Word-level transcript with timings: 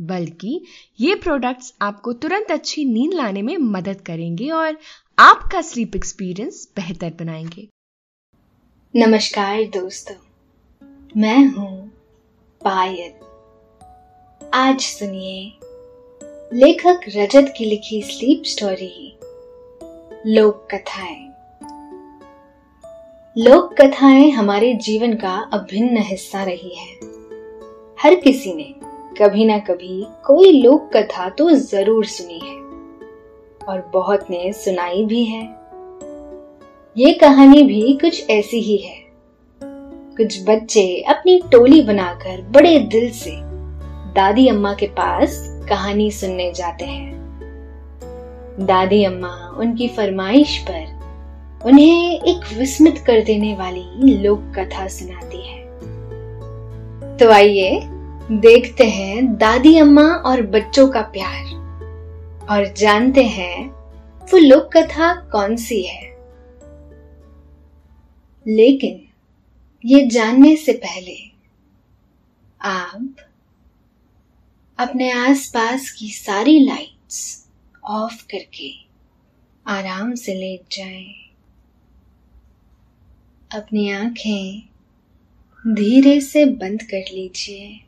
बल्कि 0.00 0.64
ये 1.00 1.14
प्रोडक्ट्स 1.14 1.74
आपको 1.82 2.12
तुरंत 2.12 2.50
अच्छी 2.50 2.84
नींद 2.84 3.14
लाने 3.14 3.42
में 3.42 3.56
मदद 3.56 4.00
करेंगे 4.00 4.50
और 4.50 4.78
आपका 5.18 5.60
स्लीप 5.60 5.96
एक्सपीरियंस 5.96 6.72
बेहतर 6.76 7.10
बनाएँगे। 7.10 7.68
नमस्कार 8.96 9.64
दोस्तों, 9.64 10.14
मैं 11.16 11.46
हूँ 11.46 11.88
पायल। 12.64 13.12
आज 14.54 14.80
सुनिए 14.80 15.52
लेखक 16.52 17.00
रजत 17.08 17.54
की 17.58 17.64
लिखी 17.64 18.02
स्लीप 18.02 18.42
स्टोरी 18.44 19.18
लोक 20.26 20.68
कथाएँ 20.74 21.28
लोक 23.38 23.74
कथाएँ 23.80 24.30
हमारे 24.30 24.74
जीवन 24.74 25.14
का 25.14 25.50
अभिन्न 25.52 25.96
हिस्सा 25.96 26.44
रही 26.44 26.74
है। 26.74 26.94
हर 28.00 28.14
किसी 28.14 28.52
ने 28.54 28.74
कभी 29.22 29.44
ना 29.44 29.58
कभी 29.58 30.06
कोई 30.24 30.62
लोक 30.62 30.90
कथा 30.96 31.28
तो 31.28 31.50
ज़रूर 31.50 32.04
सुनी 32.04 32.38
है। 32.38 32.56
और 33.68 33.90
बहुत 33.94 34.26
ने 34.30 34.52
सुनाई 34.52 35.04
भी 35.04 35.24
है। 35.24 35.42
ये 36.96 37.12
कहानी 37.12 37.62
भी 37.62 37.98
कुछ 38.00 38.30
ऐसी 38.30 38.60
ही 38.60 38.76
है। 38.76 38.96
कुछ 40.16 40.48
बच्चे 40.48 41.02
अपनी 41.02 41.42
टोली 41.52 41.82
बनाकर 41.82 42.40
बड़े 42.42 42.78
दिल 42.78 43.10
से 43.10 43.30
दादी 44.14 44.48
अम्मा 44.48 44.74
के 44.74 44.86
पास 44.86 45.60
कहानी 45.68 46.10
सुनने 46.10 46.52
जाते 46.52 46.84
हैं। 46.84 47.18
दादी 48.60 49.04
अम्मा 49.04 49.56
उनकी 49.58 49.88
फरमाइश 49.88 50.58
पर 50.70 50.98
उन्हें 51.66 52.20
एक 52.20 52.58
विस्मित 52.58 52.98
कर 52.98 53.22
देने 53.22 53.54
वाली 53.54 54.14
लोक 54.22 54.52
कथा 54.58 54.88
सुनाती 54.88 55.48
है। 55.48 55.62
तो 57.16 57.30
आइए 57.30 57.97
देखते 58.30 58.84
हैं 58.84 59.36
दादी 59.36 59.78
अम्मा 59.78 60.02
और 60.02 60.42
बच्चों 60.42 60.88
का 60.88 61.00
प्यार 61.00 61.44
और 62.50 62.74
जानते 62.74 63.22
हैं 63.24 63.66
वो 64.22 64.38
लोक 64.38 64.76
कथा 64.76 65.14
कौन 65.14 65.56
सी 65.56 65.82
है 65.82 66.02
लेकिन 68.48 69.00
ये 69.84 70.06
जानने 70.06 70.56
से 70.56 70.72
पहले 70.72 71.16
आप 72.60 73.16
अपने 74.78 75.10
आसपास 75.10 75.90
की 75.90 76.08
सारी 76.08 76.64
लाइट्स 76.64 77.48
ऑफ़ 77.84 78.22
करके 78.26 78.70
आराम 79.66 80.14
से 80.14 80.34
लेट 80.34 80.62
जाएँ। 80.72 81.14
अपनी 83.52 83.90
आँखें 83.90 84.68
धीरे 85.74 86.20
से 86.20 86.44
बंद 86.44 86.82
कर 86.82 87.04
लीजिए 87.14 87.87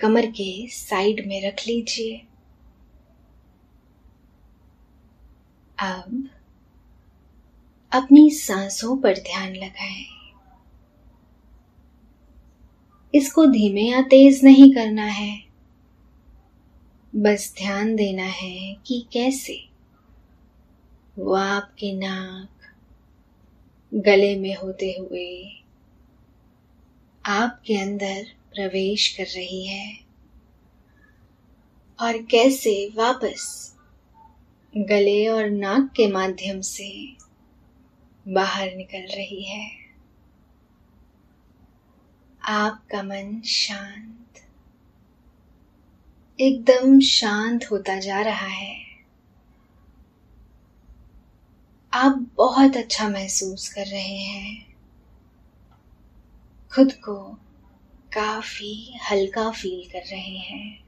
कमर 0.00 0.26
के 0.26 0.68
साइड 0.68 1.26
में 1.26 1.46
रख 1.46 1.54
लीजिए। 1.66 2.26
अब 5.78 6.28
अपनी 7.92 8.30
सांसों 8.30 8.96
पर 8.96 9.14
ध्यान 9.14 9.54
लगाएँ। 9.54 10.04
इसको 13.14 13.46
धीमे 13.46 13.82
या 13.82 14.02
तेज 14.02 14.44
नहीं 14.44 14.74
करना 14.74 15.04
है। 15.04 15.44
बस 17.16 17.54
ध्यान 17.58 17.96
देना 17.96 18.22
है 18.22 18.74
कि 18.86 19.06
कैसे। 19.12 19.68
वो 21.18 21.32
आपके 21.32 21.92
नाक, 21.92 22.48
गले 23.94 24.36
में 24.36 24.56
होते 24.56 24.96
हुए 25.00 25.62
आपके 27.26 27.74
अंदर 27.74 28.26
प्रवेश 28.54 29.08
कर 29.16 29.24
रही 29.24 29.66
है। 29.66 30.04
और 32.00 32.22
कैसे 32.22 32.92
वापस 32.94 33.74
गले 34.76 35.28
और 35.28 35.50
नाक 35.50 35.92
के 35.96 36.06
माध्यम 36.06 36.60
से 36.60 37.16
बाहर 38.28 38.74
निकल 38.74 39.06
रही 39.16 39.42
है। 39.42 39.70
आपका 42.42 43.02
मन 43.02 43.40
शांत, 43.40 44.48
एकदम 46.40 47.00
शांत 47.00 47.64
होता 47.70 47.98
जा 47.98 48.20
रहा 48.20 48.46
है। 48.46 48.84
आप 51.92 52.30
बहुत 52.36 52.76
अच्छा 52.76 53.08
महसूस 53.08 53.68
कर 53.68 53.86
रहे 53.86 54.18
हैं। 54.18 54.76
खुद 56.74 56.92
को 56.92 57.38
काफ़ी, 58.14 58.98
हल्का 59.10 59.50
फील 59.50 59.90
कर 59.92 59.98
रहे 59.98 60.36
हैं। 60.36 60.84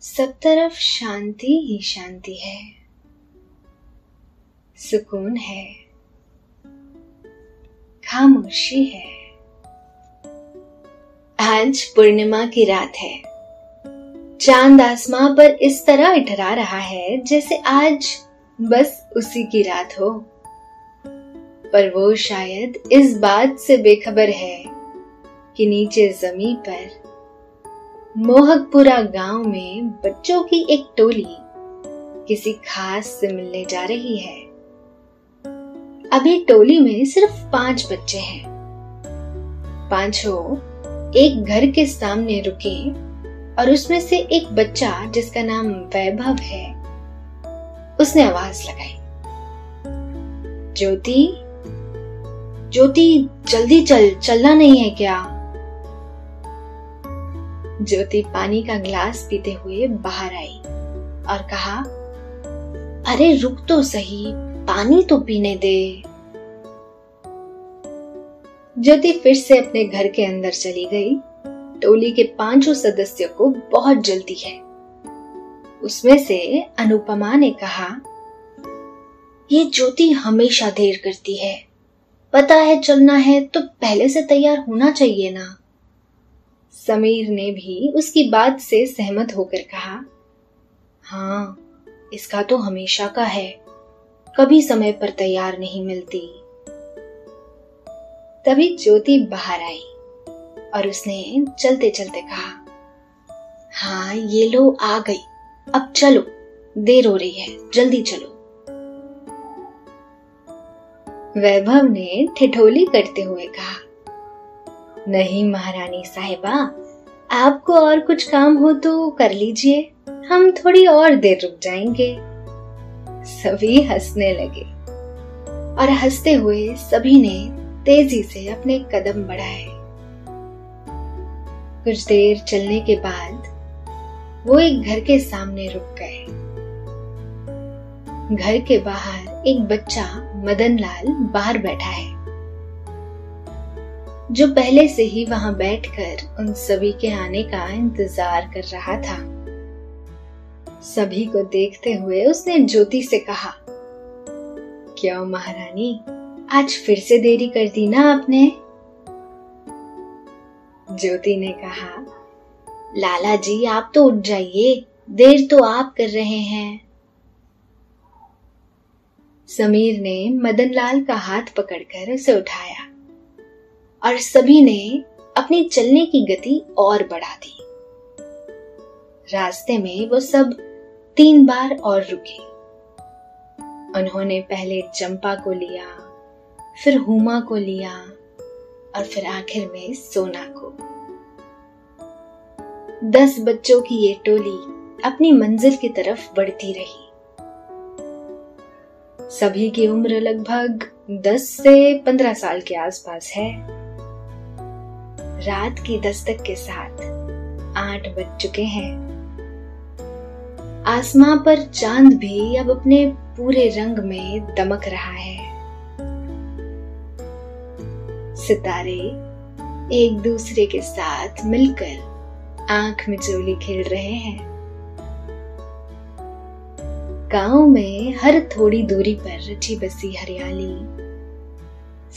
सब 0.00 0.32
तरफ़ 0.32 0.72
शांति 0.72 1.46
ही 1.46 1.82
शांति 1.82 2.34
है। 2.34 2.72
सुकून 4.76 5.36
है। 5.36 5.74
खामोशी 8.06 8.84
है। 8.84 9.30
आज 11.40 11.84
पूर्णिमा 11.84 12.46
की 12.46 12.64
रात 12.64 12.92
है। 12.96 13.22
चाँद 14.38 14.80
आसमां 14.80 15.36
पर 15.36 15.50
इस 15.50 15.86
तरह 15.86 16.12
इठरा 16.12 16.54
रहा 16.54 16.78
है 16.78 17.22
जैसे 17.24 17.56
आज 17.56 18.18
बस 18.60 19.08
उसी 19.16 19.44
की 19.44 19.62
रात 19.62 20.00
हो। 20.00 20.26
पर 21.72 21.88
वो 21.90 22.14
शायद 22.14 22.78
इस 22.92 23.18
बात 23.18 23.58
से 23.58 23.76
बेखबर 23.76 24.28
है 24.28 24.64
कि 25.56 25.66
नीचे 25.66 26.08
ज़मीन 26.08 26.56
पर 26.56 27.00
मोहकपुरा 28.16 29.00
गाँव 29.02 29.44
में 29.44 29.86
बच्चों 30.04 30.42
की 30.42 30.66
एक 30.70 30.86
टोली 30.96 31.26
किसी 32.28 32.52
खास 32.52 33.06
से 33.06 33.28
मिलने 33.28 33.64
जा 33.64 33.84
रही 33.84 34.18
है। 34.18 34.38
अभी 36.12 36.44
टोली 36.44 36.78
में 36.78 37.04
सिर्फ़ 37.04 37.44
पाँच 37.52 37.86
बच्चे 37.92 38.18
हैं। 38.18 38.44
पाँचों 39.90 40.56
एक 41.12 41.44
घर 41.44 41.66
के 41.66 41.86
सामने 41.86 42.40
रुके 42.40 42.90
और 43.54 43.70
उसमें 43.70 44.00
से 44.00 44.18
एक 44.18 44.48
बच्चा 44.48 45.10
जिसका 45.10 45.42
नाम 45.42 45.66
वैभव 45.66 46.36
है, 46.40 46.64
उसने 48.00 48.22
आवाज़ 48.22 48.62
लगाई। 48.70 48.96
ज्योति 50.74 51.34
ज्योति 52.72 53.28
जल्दी 53.48 53.82
चल, 53.82 54.14
चलना 54.14 54.54
नहीं 54.54 54.78
है 54.78 54.90
क्या? 54.90 55.36
ज्योति 57.82 58.22
पानी 58.22 58.62
का 58.62 58.78
गिलास 58.78 59.26
पीते 59.30 59.52
हुए 59.52 59.86
बाहर 59.86 60.34
आई 60.34 60.58
और 61.28 61.42
कहा, 61.50 61.80
अरे, 63.12 63.36
रुक 63.36 63.66
तो 63.68 63.82
सही, 63.82 64.26
पानी 64.36 65.02
तो 65.02 65.18
पीने 65.18 65.56
दे। 65.56 66.02
ज्योति 68.78 69.12
फिर 69.12 69.34
से 69.34 69.58
अपने 69.58 69.84
घर 69.84 70.08
के 70.08 70.24
अंदर 70.24 70.50
चली 70.50 70.84
गई। 70.84 71.16
टोली 71.82 72.12
के 72.12 72.22
पाँचों 72.22 72.74
सदस्यों 72.74 73.28
को 73.28 73.48
बहुत 73.48 73.96
जल्दी 73.96 74.34
है। 74.34 74.60
उसमें 75.82 76.24
से 76.24 76.66
अनुपमा 76.78 77.34
ने 77.34 77.50
कहा, 77.50 78.00
ये 79.52 79.64
ज्योति 79.64 80.10
हमेशा 80.10 80.70
देर 80.70 81.00
करती 81.04 81.36
है। 81.36 81.69
पता 82.32 82.54
है 82.54 82.80
चलना 82.80 83.14
है 83.14 83.40
तो 83.44 83.60
पहले 83.60 84.08
से 84.08 84.22
तैयार 84.22 84.58
होना 84.58 84.90
चाहिए 84.90 85.30
ना। 85.30 85.46
समीर 86.74 87.28
ने 87.28 87.50
भी 87.50 87.92
उसकी 87.96 88.28
बात 88.30 88.60
से 88.60 88.84
सहमत 88.86 89.34
होकर 89.36 89.62
कहा 89.72 89.98
हाँ 91.04 91.56
इसका 92.14 92.42
तो 92.42 92.56
हमेशा 92.56 93.06
का 93.06 93.24
है, 93.24 93.50
कभी 94.34 94.62
समय 94.62 94.92
पर 94.92 95.10
तैयार 95.10 95.58
नहीं 95.58 95.84
मिलती। 95.84 96.20
तभी 98.44 98.68
ज्योति 98.76 99.18
बाहर 99.30 99.62
आई 99.62 99.82
और 100.74 100.88
उसने 100.88 101.44
चलते 101.60 101.90
चलते 101.90 102.20
कहा 102.20 102.56
हाँ 103.74 104.14
ये 104.14 104.48
लो, 104.48 104.70
आ 104.80 104.98
गई। 104.98 105.20
अब 105.66 105.92
चलो, 105.96 106.26
देर 106.76 107.06
हो 107.06 107.16
रही 107.16 107.32
है, 107.32 107.56
जल्दी 107.74 108.02
चलो। 108.02 108.29
वैभव 111.36 111.86
ने 111.86 112.28
ठिठोली 112.38 112.84
करते 112.84 113.22
हुए 113.22 113.46
कहा, 113.46 113.74
नहीं 115.08 115.44
महारानी 115.50 116.02
साहिबा, 116.06 116.54
आपको 117.30 117.72
और 117.72 118.00
कुछ 118.00 118.30
काम 118.30 118.56
हो 118.56 118.72
तो 118.72 119.10
कर 119.10 119.32
लीजिए, 119.32 119.92
हम 120.28 120.50
थोड़ी 120.50 120.86
और 120.86 121.14
देर 121.14 121.38
रुक 121.42 121.58
जाएँगे। 121.62 122.16
सभी 123.24 123.82
हंसने 123.82 124.32
लगे 124.32 124.64
और 125.82 125.90
हँसते 125.90 126.32
हुए 126.32 126.74
सभी 126.74 127.20
ने 127.20 127.48
तेज़ी 127.84 128.22
से 128.22 128.48
अपने 128.48 128.78
कदम 128.78 129.22
बढ़ाए। 129.22 129.66
कुछ 131.84 132.04
देर 132.04 132.38
चलने 132.38 132.80
के 132.80 132.96
बाद 132.96 134.44
वो 134.46 134.58
एक 134.58 134.82
घर 134.82 135.00
के 135.00 135.18
सामने 135.18 135.68
रुक 135.68 135.94
गए। 135.98 136.26
घर 138.36 138.58
के 138.58 138.78
बाहर 138.78 139.42
एक 139.46 139.60
बच्चा 139.60 140.29
मदन 140.44 140.78
लाल 140.78 141.06
बाहर 141.32 141.58
बैठा 141.58 141.90
है। 141.90 142.08
जो 144.32 144.46
पहले 144.46 144.86
से 144.88 145.02
ही 145.02 145.24
वहाँ 145.24 145.54
बैठकर 145.54 146.26
उन 146.40 146.52
सभी 146.54 146.92
के 146.92 147.10
आने 147.14 147.42
का 147.42 147.66
इंतज़ार 147.68 148.50
कर 148.54 148.64
रहा 148.64 148.96
था। 149.02 149.18
सभी 150.84 151.24
को 151.24 151.42
देखते 151.42 151.92
हुए 151.92 152.24
उसने 152.26 152.58
ज्योति 152.58 153.02
से 153.02 153.18
कहा, 153.18 153.52
क्यों 155.00 155.24
महारानी, 155.26 155.92
आज 156.52 156.76
फिर 156.86 156.98
से 156.98 157.18
देरी 157.18 157.48
कर 157.48 157.68
दी 157.68 157.86
ना 157.88 158.10
आपने? 158.12 158.46
ज्योति 160.90 161.36
ने 161.36 161.52
कहा, 161.58 161.90
लाला 162.96 163.34
जी, 163.36 163.64
आप 163.64 163.90
तो 163.94 164.04
उठ 164.04 164.14
जाइए, 164.24 164.84
देर 165.10 165.46
तो 165.50 165.62
आप 165.64 165.94
कर 165.96 166.08
रहे 166.08 166.38
हैं। 166.44 166.89
समीर 169.50 170.00
ने 170.00 170.30
मदनलाल 170.30 171.02
का 171.04 171.14
हाथ 171.14 171.42
पकड़कर 171.56 172.14
उसे 172.14 172.38
उठाया 172.38 172.84
और 174.02 174.18
सभी 174.18 174.62
ने 174.62 175.04
अपनी 175.36 175.64
चलने 175.64 176.06
की 176.06 176.24
गति 176.24 176.62
और 176.78 177.08
बढ़ा 177.08 177.34
दी। 177.36 177.56
रास्ते 179.34 179.78
में 179.78 180.08
वो 180.08 180.20
सब 180.20 180.52
तीन 181.16 181.46
बार 181.46 181.76
और 181.76 182.02
रुके। 182.02 182.38
उन्होंने 184.00 184.40
पहले 184.40 184.82
चंपा 184.94 185.34
को 185.34 185.52
लिया, 185.52 185.84
फिर 186.84 186.98
हुमा 186.98 187.40
को 187.40 187.56
लिया 187.56 187.92
और 188.96 189.04
फिर 189.04 189.26
आखिर 189.26 189.70
में 189.72 189.94
सोना 189.94 190.44
को। 190.48 190.72
दस 193.10 193.36
बच्चों 193.40 193.82
की 193.82 193.94
ये 193.94 194.14
टोली 194.14 194.58
अपनी 195.04 195.32
मंजिल 195.32 195.76
की 195.76 195.88
तरफ़ 195.88 196.34
बढ़ती 196.36 196.72
रही। 196.72 197.09
सभी 199.30 199.70
की 199.70 199.86
उम्र 199.86 200.08
लगभग 200.08 200.84
दस 201.10 201.48
से 201.50 201.98
पंद्रह 201.98 202.32
साल 202.32 202.60
के 202.60 202.74
आसपास 202.74 203.32
है। 203.36 203.66
रात 205.46 205.78
की 205.78 206.00
दस्तक 206.00 206.42
के 206.46 206.56
साथ 206.56 206.90
आठ 207.76 208.08
बज 208.08 208.36
चुके 208.40 208.62
हैं। 208.62 208.92
आसमां 210.86 211.38
पर 211.38 211.62
चाँद 211.62 212.14
भी 212.14 212.56
अब 212.56 212.70
अपने 212.70 213.06
पूरे 213.16 213.68
रंग 213.68 213.98
में 213.98 214.40
दमक 214.40 214.82
रहा 214.88 215.12
है। 215.12 215.38
सितारे 218.36 219.00
एक 219.96 220.20
दूसरे 220.24 220.66
के 220.66 220.80
साथ 220.80 221.28
मिलकर 221.44 222.10
आँख 222.70 223.08
मिचोली 223.08 223.54
खेल 223.54 223.82
रहे 223.82 224.12
हैं। 224.12 224.50
गाँव 227.32 227.66
में 227.66 228.14
हर 228.14 228.40
थोड़ी 228.40 228.82
दूरी 228.82 229.14
पर 229.14 229.52
रची 229.52 229.76
बसी 229.76 230.16
हरियाली। 230.16 230.76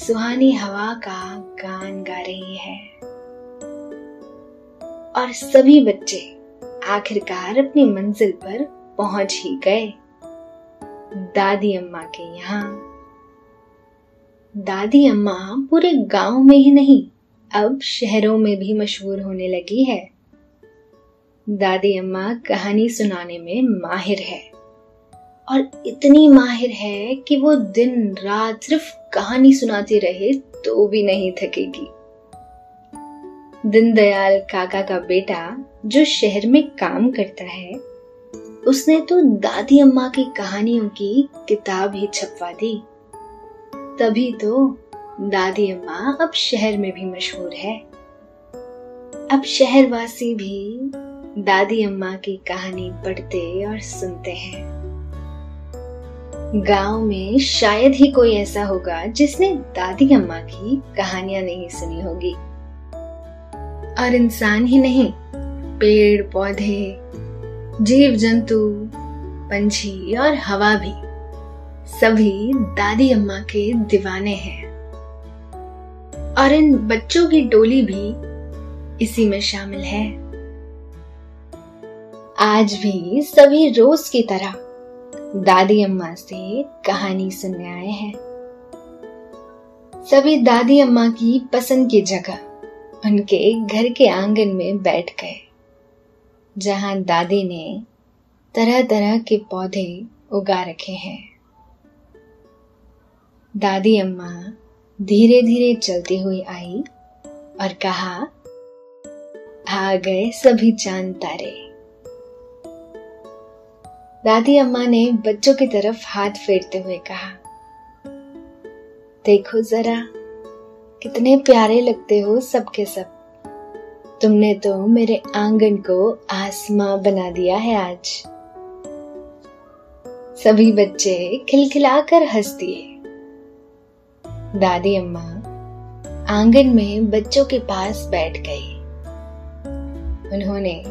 सुहानी 0.05 0.51
हवा 0.51 0.93
का 0.93 1.37
गान 1.37 2.03
गा 2.03 2.19
रही 2.19 2.57
है। 2.57 2.77
और 5.11 5.31
सभी 5.31 5.85
बच्चे 5.85 6.37
आखिरकार 6.87 7.57
अपनी 7.57 7.85
मंजिल 7.85 8.31
पर 8.31 8.63
पहुँच 8.97 9.41
ही 9.43 9.59
गए। 9.63 9.93
दादी 11.13 11.75
अम्मा 11.75 12.01
के 12.01 12.35
यहाँ। 12.35 12.93
दादी 14.57 15.07
अम्मा 15.07 15.67
पूरे 15.69 15.93
गाँव 15.93 16.43
में 16.43 16.57
ही 16.57 16.71
नहीं, 16.71 17.07
अब 17.61 17.79
शहरों 17.81 18.37
में 18.37 18.59
भी 18.59 18.73
मशहूर 18.73 19.21
होने 19.21 19.47
लगी 19.47 19.83
है। 19.83 20.09
दादी 21.49 21.97
अम्मा 21.97 22.33
कहानी 22.33 22.89
सुनाने 22.89 23.39
में 23.39 23.61
माहिर 23.63 24.19
है। 24.19 24.52
और 25.51 25.83
इतनी 25.85 26.27
माहिर 26.27 26.69
है 26.69 27.15
कि 27.15 27.37
वो 27.37 27.55
दिन 27.55 28.15
रात 28.23 28.63
सिर्फ़ 28.63 28.93
कहानी 29.13 29.53
सुनाती 29.53 29.99
रहे 29.99 30.33
तो 30.33 30.87
भी 30.87 31.03
नहीं 31.03 31.31
थकेगी। 31.31 31.87
दीनदयाल 33.69 34.39
काका 34.39 34.81
का 34.81 34.99
बेटा 34.99 35.65
जो 35.85 36.05
शहर 36.05 36.47
में 36.47 36.69
काम 36.69 37.11
करता 37.11 37.43
है, 37.43 37.73
उसने 38.67 39.01
तो 39.01 39.21
दादी 39.21 39.79
अम्मा 39.79 40.07
की 40.07 40.23
कहानियों 40.37 40.89
की 40.89 41.29
किताब 41.47 41.95
ही 41.95 42.07
छपवा 42.13 42.51
दी। 42.51 42.83
तभी 43.75 44.33
तो 44.33 44.77
दादी 45.19 45.71
अम्मा 45.71 46.17
अब 46.21 46.31
शहर 46.31 46.77
में 46.77 46.91
भी 46.91 47.05
मशहूर 47.05 47.53
है। 47.53 47.79
अब 49.31 49.43
शहरवासी 49.45 50.35
भी 50.35 50.79
दादी 51.41 51.83
अम्मा 51.83 52.15
की 52.15 52.37
कहानी 52.47 52.91
पढ़ते 52.93 53.65
और 53.65 53.79
सुनते 53.79 54.31
हैं। 54.31 54.82
गाँव 56.55 57.01
में 57.01 57.39
शायद 57.39 57.93
ही 57.93 58.07
कोई 58.07 58.35
ऐसा 58.35 58.63
होगा 58.63 59.05
जिसने 59.05 59.55
दादी 59.55 60.15
अम्मा 60.15 60.39
की 60.39 60.75
कहानियाँ 60.97 61.41
नहीं 61.41 61.69
सुनी 61.69 62.01
होगी। 62.01 62.33
और 64.03 64.15
इंसान 64.15 64.65
ही 64.65 64.77
नहीं, 64.77 65.13
पेड़, 65.79 66.23
पौधे 66.23 66.99
जीव 67.81 68.15
जंतु 68.15 68.89
पंछी 69.49 70.17
और 70.17 70.35
हवा 70.35 70.75
भी, 70.75 70.93
सभी 71.99 72.51
दादी 72.53 73.11
अम्मा 73.11 73.39
के 73.39 73.73
दीवाने 73.73 74.35
हैं। 74.35 74.65
और 76.35 76.53
इन 76.53 76.77
बच्चों 76.77 77.27
की 77.27 77.41
डोली 77.41 77.81
भी 77.81 78.33
इसी 79.05 79.25
में 79.25 79.41
शामिल 79.41 79.81
है। 79.81 80.23
आज 82.39 82.73
भी 82.73 83.21
सभी 83.21 83.69
रोज 83.69 84.09
की 84.09 84.21
तरह 84.21 84.55
दादी 85.35 85.83
अम्मा 85.83 86.13
से 86.15 86.63
कहानी 86.85 87.29
सुनने 87.31 87.67
आए 87.67 87.87
हैं। 87.87 88.13
सभी 89.93 90.35
दादी 90.37 90.79
अम्मा 90.79 91.07
की 91.09 91.39
पसंद 91.53 91.89
की 91.91 92.01
जगह 92.01 92.39
उनके 93.05 93.53
घर 93.53 93.89
के 93.93 94.07
आँगन 94.07 94.47
में 94.47 94.77
बैठ 94.77 95.09
गए, 95.21 95.35
जहाँ 96.57 97.01
दादी 97.01 97.43
ने 97.43 97.81
तरह 98.55 98.81
तरह 98.81 99.17
के 99.19 99.37
पौधे 99.37 100.05
उगा 100.31 100.61
रखे 100.63 100.91
हैं। 100.91 101.19
दादी 103.57 103.97
अम्मा 103.99 104.31
धीरे 104.99 105.41
धीरे 105.41 105.73
चलती 105.75 106.21
हुई 106.21 106.41
आई 106.41 106.83
और 107.61 107.73
कहा 107.85 108.15
आ 109.69 109.95
गए 109.95 110.31
सभी 110.31 110.71
चाँद 110.71 111.13
तारे। 111.15 111.62
दादी 114.25 114.57
अम्मा 114.57 114.85
ने 114.85 115.11
बच्चों 115.11 115.53
की 115.53 115.67
तरफ़ 115.67 116.03
हाथ 116.07 116.29
फेरते 116.29 116.77
हुए 116.77 116.97
कहा, 116.97 117.31
देखो 119.25 119.61
जरा, 119.61 120.07
कितने 121.03 121.37
प्यारे 121.37 121.81
लगते 121.81 122.19
हो 122.19 122.39
सबके 122.39 122.85
सब। 122.85 123.05
तुमने 124.21 124.53
तो 124.53 124.87
मेरे 124.87 125.21
आँगन 125.35 125.77
को 125.77 126.25
आसमां 126.29 127.01
बना 127.01 127.31
दिया 127.31 127.57
है 127.57 127.75
आज। 127.75 128.23
सभी 130.43 130.71
बच्चे 130.71 131.45
खिलखिलाकर 131.49 132.23
हंस 132.23 132.51
दिए 132.53 132.99
दादी 134.59 134.95
अम्मा 134.95 135.27
आँगन 136.29 136.67
में 136.67 137.09
बच्चों 137.09 137.45
के 137.45 137.59
पास 137.59 138.07
बैठ 138.11 138.37
गई। 138.37 138.73
उन्होंने 140.35 140.83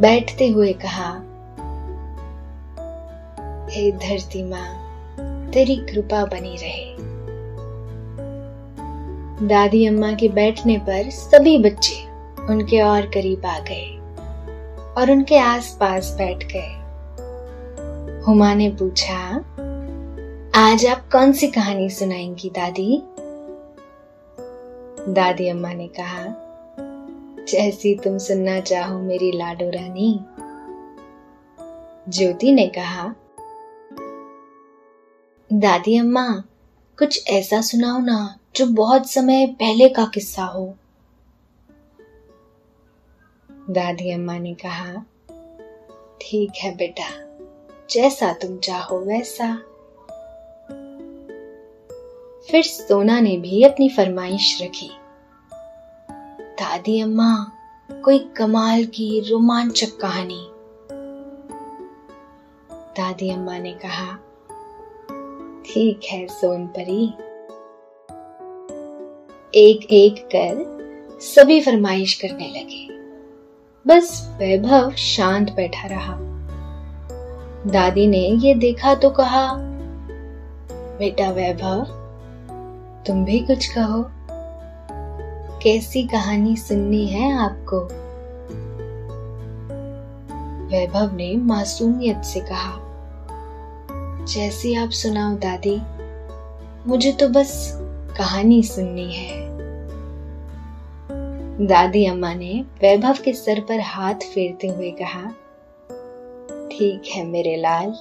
बैठते 0.00 0.48
हुए 0.48 0.72
कहा 0.72 1.25
हे 3.70 3.92
धरती 3.92 4.42
माँ, 4.42 5.50
तेरी 5.52 5.76
कृपा 5.76 6.24
बनी 6.24 6.56
रहे। 6.56 6.94
दादी 9.46 9.86
अम्मा 9.86 10.12
के 10.12 10.28
बैठने 10.28 10.78
पर 10.78 11.10
सभी 11.10 11.58
बच्चे 11.58 11.96
उनके 12.46 12.80
और 12.80 13.06
करीब 13.06 13.46
आ 13.46 13.58
गए 13.58 13.86
और 14.98 15.10
उनके 15.10 15.38
आसपास 15.38 16.14
बैठ 16.18 16.44
गए। 16.44 16.72
हुमा 18.26 18.54
ने 18.54 18.68
पूछा, 18.70 19.18
आज 20.54 20.86
आप 20.86 21.08
कौन 21.12 21.32
सी 21.32 21.46
कहानी 21.46 21.90
सुनाएँगी 21.90 22.50
दादी? 22.50 23.02
दादी 25.12 25.48
अम्मा 25.48 25.72
ने 25.72 25.88
कहा, 25.88 26.24
जैसी 27.48 27.94
तुम 27.94 28.18
सुनना 28.18 28.60
चाहो 28.60 28.98
मेरी 28.98 29.32
लाडो 29.32 29.70
रानी। 29.70 30.20
ज्योति 32.08 32.52
ने 32.52 32.66
कहा 32.66 33.14
दादी 35.52 35.98
अम्मा, 35.98 36.42
कुछ 36.98 37.26
ऐसा 37.26 37.60
सुनाओ 37.60 37.98
ना 37.98 38.38
जो 38.56 38.66
बहुत 38.66 39.10
समय 39.10 39.46
पहले 39.46 39.88
का 39.88 40.10
किस्सा 40.14 40.44
हो। 40.44 40.74
दादी 43.70 44.10
अम्मा 44.10 44.38
ने 44.38 44.54
कहा, 44.54 45.04
ठीक 46.20 46.52
है 46.56 46.76
बेटा, 46.76 47.08
जैसा 47.90 48.32
तुम 48.32 48.58
चाहो 48.58 48.98
वैसा। 48.98 49.56
फिर 52.50 52.62
सोना 52.62 53.20
ने 53.20 53.36
भी 53.36 53.62
अपनी 53.62 53.88
फरमाइश 53.88 54.62
रखी। 54.62 54.90
दादी 56.40 57.00
अम्मा, 57.00 57.52
कोई 58.04 58.18
कमाल 58.18 58.84
की 58.84 59.20
रोमांचक 59.20 59.96
कहानी। 60.00 60.48
दादी 62.72 63.30
अम्मा 63.30 63.58
ने 63.58 63.72
कहा 63.72 64.18
ठीक 65.70 66.00
है 66.10 66.26
सोन 66.26 66.66
परी 66.66 67.06
एक 69.54 69.92
एक 69.92 70.26
कर 70.26 70.76
सभी 71.20 71.60
फरमाइश 71.60 72.14
करने 72.14 72.48
लगे। 72.48 72.88
बस 73.86 74.28
वैभव 74.38 74.90
शांत 74.90 75.52
बैठा 75.52 75.88
रहा। 75.88 76.16
दादी 77.66 78.06
ने 78.06 78.18
ये 78.18 78.54
देखा 78.54 78.94
तो 78.94 79.10
कहा, 79.10 79.56
बेटा 80.72 81.30
वैभव, 81.30 81.84
तुम 83.06 83.24
भी 83.24 83.40
कुछ 83.40 83.66
कहो। 83.66 84.04
कैसी 85.62 86.02
कहानी 86.04 86.56
सुननी 86.56 87.06
है 87.06 87.38
आपको? 87.38 87.80
वैभव 90.66 91.16
ने 91.16 91.36
मासूमियत 91.36 92.22
से 92.22 92.40
कहा 92.40 92.85
जैसी 94.26 94.74
आप 94.74 94.90
सुनाओ 94.90 95.34
दादी, 95.34 95.76
मुझे 96.86 97.12
तो 97.12 97.28
बस 97.28 97.52
कहानी 98.18 98.62
सुननी 98.62 99.12
है। 99.12 99.38
दादी 101.66 102.04
अम्मा 102.06 102.32
ने 102.34 102.60
वैभव 102.82 103.18
के 103.24 103.32
सर 103.32 103.60
पर 103.60 103.80
हाथ 103.80 104.26
फेरते 104.34 104.68
हुए 104.68 104.90
कहा, 104.90 105.22
ठीक 106.70 107.10
है 107.14 107.24
मेरे 107.26 107.56
लाल। 107.56 107.92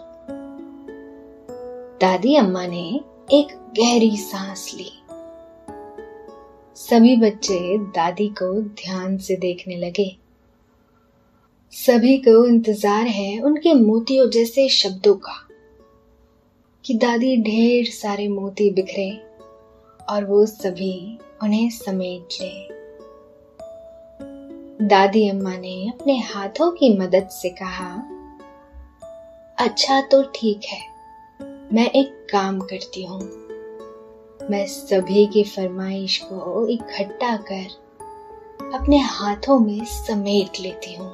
दादी 2.01 2.36
अम्मा 2.36 2.65
ने 2.67 2.84
एक 3.32 3.55
गहरी 3.79 4.15
सांस 4.17 4.70
ली। 4.77 4.91
सभी 6.77 7.15
बच्चे 7.17 7.77
दादी 7.77 8.27
को 8.27 8.53
ध्यान 8.62 9.17
से 9.17 9.36
देखने 9.36 9.75
लगे। 9.77 10.15
सभी 11.74 12.17
को 12.17 12.46
इंतज़ार 12.46 13.08
है 13.08 13.39
उनके 13.41 13.74
मोतियों 13.74 14.29
जैसे 14.29 14.70
शब्दों 14.70 15.15
का। 15.15 15.41
कि 16.86 16.94
दादी 16.94 17.36
ढेर 17.38 17.86
सारे 17.86 18.27
मोती 18.27 18.70
बिखरे 18.74 19.12
और 20.10 20.25
वो 20.25 20.46
सभी 20.46 21.20
उन्हें 21.44 21.70
समेट 21.70 22.38
ले। 22.42 22.68
दादी 24.88 25.30
अम्मा 25.30 25.56
ने 25.58 25.89
अपने 25.89 26.18
हाथों 26.20 26.72
की 26.72 26.98
मदद 26.98 27.27
से 27.27 27.50
कहा 27.50 27.89
अच्छा 29.58 30.01
तो 30.01 30.22
ठीक 30.36 30.62
है, 30.65 30.80
मैं 31.74 31.89
एक 31.89 32.27
काम 32.32 32.60
करती 32.60 33.06
हूँ। 33.06 33.20
मैं 34.50 34.65
सभी 34.68 35.25
की 35.25 35.44
फरमाइश 35.44 36.18
को 36.18 36.68
इकट्ठा 36.68 37.36
कर 37.38 37.68
अपने 38.74 39.00
हाथों 39.00 39.60
में 39.60 39.86
समेट 39.86 40.62
लेती 40.62 40.96
हूँ 40.96 41.12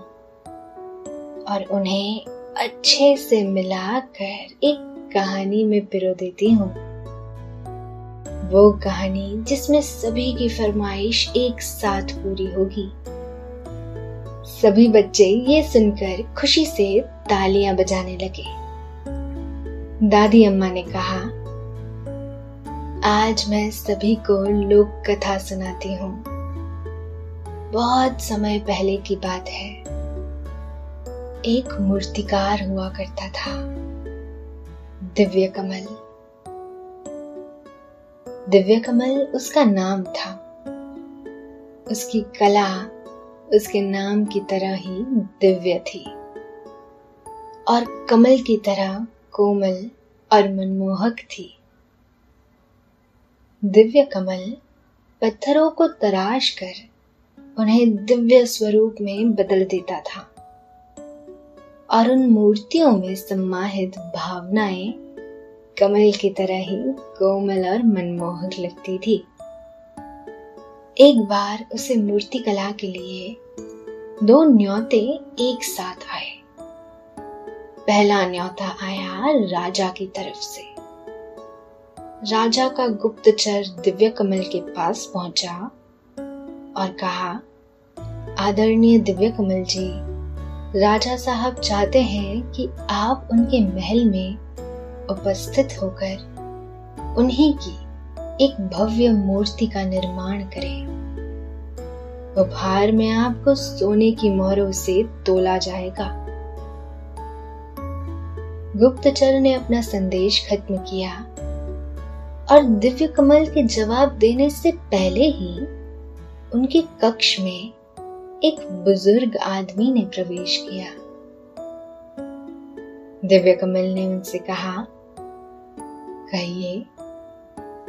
और 1.44 1.66
उन्हें 1.72 2.26
अच्छे 2.58 3.16
से 3.18 3.44
मिलाकर 3.44 4.58
एक 4.64 4.91
कहानी 5.14 5.64
में 5.64 5.86
पिरो 5.86 6.14
देती 6.14 6.52
हूँ। 6.52 6.70
वो 8.52 8.72
कहानी 8.72 9.44
जिसमें 9.44 9.82
सभी 9.82 10.34
की 10.34 10.50
फरमाइश 10.50 11.32
एक 11.36 11.62
साथ 11.62 12.02
पूरी 12.02 12.46
होगी। 12.52 12.92
सभी 14.52 14.88
बच्चे 14.88 15.26
ये 15.26 15.64
सुनकर 15.64 16.36
खुशी 16.38 16.66
से 16.66 17.00
तालियाँ 17.02 17.76
बजाने 17.76 18.18
लगे। 18.18 18.46
दादी 20.10 20.46
अम्मा 20.46 20.70
ने 20.70 20.84
कहा, 20.84 21.20
आज 23.06 23.46
मैं 23.50 23.72
सभी 23.72 24.16
को 24.16 24.44
लोक 24.70 25.04
कथा 25.10 25.38
सुनाती 25.38 25.96
हूँ। 25.96 26.24
बहुत 27.72 28.22
समय 28.22 28.60
पहले 28.60 28.98
की 28.98 29.16
बात 29.16 29.50
है। 29.50 29.70
एक 31.46 31.78
मूर्तिकार 31.82 32.68
हुआ 32.68 32.90
करता 32.90 33.30
था। 33.30 33.81
दिव्य 35.22 35.48
कमल। 35.48 35.88
दिव्य 38.50 38.80
कमल 38.80 39.22
उसका 39.36 39.64
नाम 39.64 40.04
था। 40.04 40.32
उसकी 41.92 42.22
कला 42.22 42.86
उसके 43.54 43.82
नाम 43.82 44.26
की 44.26 44.40
तरह 44.40 44.76
ही 44.76 45.04
दिव्य 45.16 45.80
थी। 45.80 46.06
और 47.68 48.08
कमल 48.10 48.38
की 48.38 48.58
तरह 48.58 49.08
कोमल 49.32 49.90
और 50.34 50.54
मनमोहक 50.54 51.14
थी। 51.14 51.58
दिव्य 53.66 54.04
कमल 54.04 54.58
पत्थरों 55.22 55.70
को 55.70 55.88
तराश 55.88 56.50
कर 56.50 56.90
उन्हें 57.60 58.06
दिव्य 58.06 58.46
स्वरूप 58.46 58.96
में 59.02 59.34
बदल 59.34 59.66
देता 59.66 60.00
था। 60.00 60.28
और 61.92 62.12
उन 62.12 62.28
मूर्तियों 62.28 62.92
में 62.92 63.16
सम्माहित 63.16 63.98
भावनाएँ 63.98 65.01
कमल 65.78 66.12
की 66.12 66.30
तरह 66.30 66.58
ही 66.58 66.78
कोमल 66.90 67.70
और 67.70 67.84
मनमोहक 67.84 68.52
लगती 68.60 68.98
थी। 68.98 69.16
एक 70.98 71.20
बार 71.20 71.66
उसे 71.74 71.96
मूर्ति 71.96 72.40
कला 72.40 72.72
के 72.72 72.88
लिए 72.88 73.36
दो 74.24 74.44
न्योते 74.44 74.98
एक 75.40 75.64
साथ 75.64 76.14
आए। 76.14 76.32
पहला 77.88 78.26
न्योता 78.28 78.78
आया 78.84 79.24
राजा 79.26 79.90
की 79.90 80.08
तरफ़ 80.08 80.42
से। 80.42 80.64
राजा 82.32 82.68
का 82.70 82.88
गुप्तचर 82.88 83.64
दिव्य 83.82 84.10
कमल 84.10 84.44
के 84.44 84.62
पास 84.62 85.12
पहुँचा 85.14 85.56
और 86.78 86.92
कहा, 87.02 87.32
आदरणीय 88.40 89.00
दिव्य 89.00 89.30
कमल 89.30 89.64
जी, 89.64 89.92
राजा 90.80 91.16
साहब 91.16 91.56
चाहते 91.56 92.02
हैं 92.02 92.52
कि 92.52 92.70
आप 92.90 93.30
उनके 93.32 93.66
महल 93.76 94.06
में 94.06 94.52
उपस्थित 95.12 95.78
होकर 95.82 97.16
उन्हीं 97.18 97.54
की 97.54 97.78
एक 98.46 98.70
भव्य 98.74 99.10
मूर्ति 99.10 99.68
का 99.68 99.84
निर्माण 99.84 100.44
करें। 100.44 101.02
उपहार 102.38 102.92
में 102.92 103.12
आपको 103.12 103.56
सोने 103.56 104.12
की 104.12 104.30
मोहरों 104.30 104.72
से 104.72 105.04
तोला 105.26 105.58
जाएगा। 105.58 106.18
गुप्तचर 108.76 109.40
ने 109.40 109.54
अपना 109.54 109.82
संदेश 109.82 110.48
खत्म 110.50 110.78
किया 110.78 111.12
और 112.52 112.64
दिव्य 112.64 113.08
कमल 113.08 113.46
के 113.46 113.64
जवाब 113.64 114.10
देने 114.10 114.50
से 114.50 114.72
पहले 114.72 115.26
ही 115.26 115.60
उनके 116.54 116.82
कक्ष 116.82 117.40
में 117.40 117.74
एक 118.44 118.68
बुज़ुर्ग 118.72 119.38
आदमी 119.38 119.92
ने 119.92 120.02
प्रवेश 120.02 120.66
किया। 120.70 120.86
दिव्य 123.26 123.54
कमल 123.54 123.94
ने 123.94 124.08
उनसे 124.08 124.38
कहा 124.38 124.88
कहिए, 126.32 126.86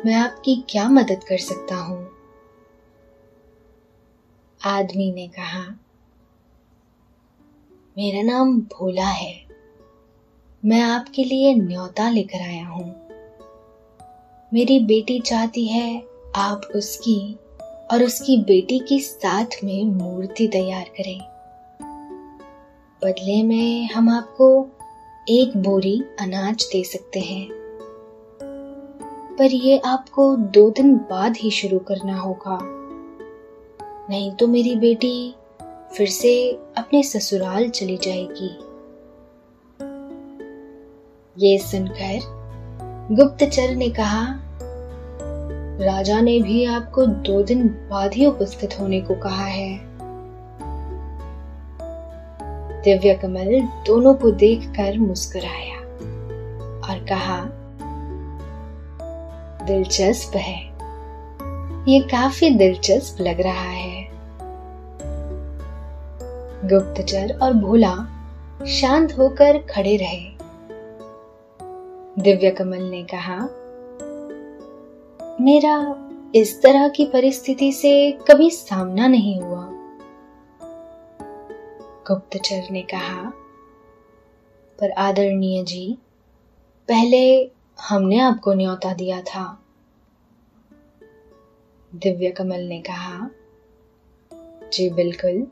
मैं 0.07 0.15
आपकी 0.15 0.65
क्या 0.69 0.89
मदद 0.89 1.25
कर 1.25 1.39
सकता 1.39 1.77
हूँ? 1.77 2.11
आदमी 4.65 5.13
ने 5.13 5.29
कहा, 5.29 5.79
मेरा 7.99 8.23
नाम 8.23 8.61
भोला 8.61 9.07
है। 9.07 9.47
मैं 10.65 10.81
आपके 10.81 11.25
लिए 11.25 11.55
न्योता 11.55 12.11
लेकर 12.11 12.41
आया 12.41 12.67
हूँ। 12.67 13.09
मेरी 14.55 14.81
बेटी 14.81 15.21
चाहती 15.21 15.67
है 15.67 16.03
आप 16.37 16.63
उसकी 16.77 17.39
और 17.93 18.03
उसकी 18.03 18.39
बेटी 18.39 18.79
की 18.79 19.01
साथ 19.01 19.65
में 19.65 19.85
मूर्ति 19.85 20.49
तैयार 20.49 20.85
करें। 20.85 21.21
बदले 23.05 23.43
में 23.43 23.91
हम 23.91 24.09
आपको 24.09 24.69
एक 25.29 25.57
बोरी 25.57 26.03
अनाज 26.21 26.65
दे 26.73 26.85
सकते 26.85 27.21
हैं। 27.21 27.62
पर 29.39 29.45
ये 29.45 29.79
आपको 29.79 30.37
दो 30.37 30.71
दिन 30.71 30.95
बाद 30.97 31.37
ही 31.37 31.51
शुरू 31.51 31.79
करना 31.79 32.19
होगा। 32.19 32.59
नहीं 34.11 34.33
तो 34.33 34.47
मेरी 34.47 34.77
बेटी 34.77 35.35
फिर 35.97 36.09
से 36.09 36.53
अपने 36.77 37.03
ससुराल 37.03 37.69
चली 37.69 37.97
जाएगी। 37.97 38.51
ये 41.47 41.59
सुनकर 41.59 42.19
गुप्तचर 43.15 43.75
ने 43.75 43.89
कहा, 43.91 44.27
राजा 45.85 46.21
ने 46.21 46.41
भी 46.41 46.65
आपको 46.65 47.07
दो 47.07 47.43
दिन 47.43 47.69
बाद 47.69 48.15
ही 48.15 48.27
उपस्थित 48.27 48.81
होने 48.81 49.01
को 49.01 49.15
कहा 49.15 49.45
है। 49.45 49.93
दिव्य 52.83 53.15
कमल 53.15 53.61
दोनों 53.87 54.15
को 54.15 54.31
देखकर 54.31 54.99
मुस्कुराया 54.99 55.79
और 56.81 57.05
कहा 57.09 57.41
दिलचस्प 59.67 60.37
है। 60.37 60.73
ये 61.89 62.01
काफ़ी 62.01 62.51
दिलचस्प 62.51 63.21
लग 63.21 63.41
रहा 63.41 63.71
है। 63.71 64.09
गुप्तचर 66.65 67.39
और 67.43 67.53
भोला 67.53 67.95
शांत 68.67 69.13
होकर 69.19 69.59
खड़े 69.59 69.97
रहे। 69.97 70.33
दिव्य 72.23 72.51
कमल 72.51 72.83
ने 72.83 73.03
कहा, 73.03 73.37
मेरा 75.41 75.97
इस 76.35 76.63
तरह 76.63 76.89
की 76.89 77.05
परिस्थिति 77.05 77.73
से 77.73 78.13
कभी 78.13 78.51
सामना 78.51 79.07
नहीं 79.07 79.41
हुआ। 79.41 79.69
गुप्तचर 82.09 82.63
ने 82.71 82.83
कहा, 82.83 83.33
पर 84.81 84.91
आदरणीय 84.91 85.63
जी, 85.63 85.99
पहले 86.89 87.45
हमने 87.89 88.19
आपको 88.19 88.55
न्योता 88.55 88.95
दिया 88.95 89.23
था। 89.23 89.59
दिव्य 91.95 92.31
कमल 92.31 92.61
ने 92.61 92.81
कहा, 92.81 93.31
जी, 94.73 94.91
बिल्कुल। 94.91 95.47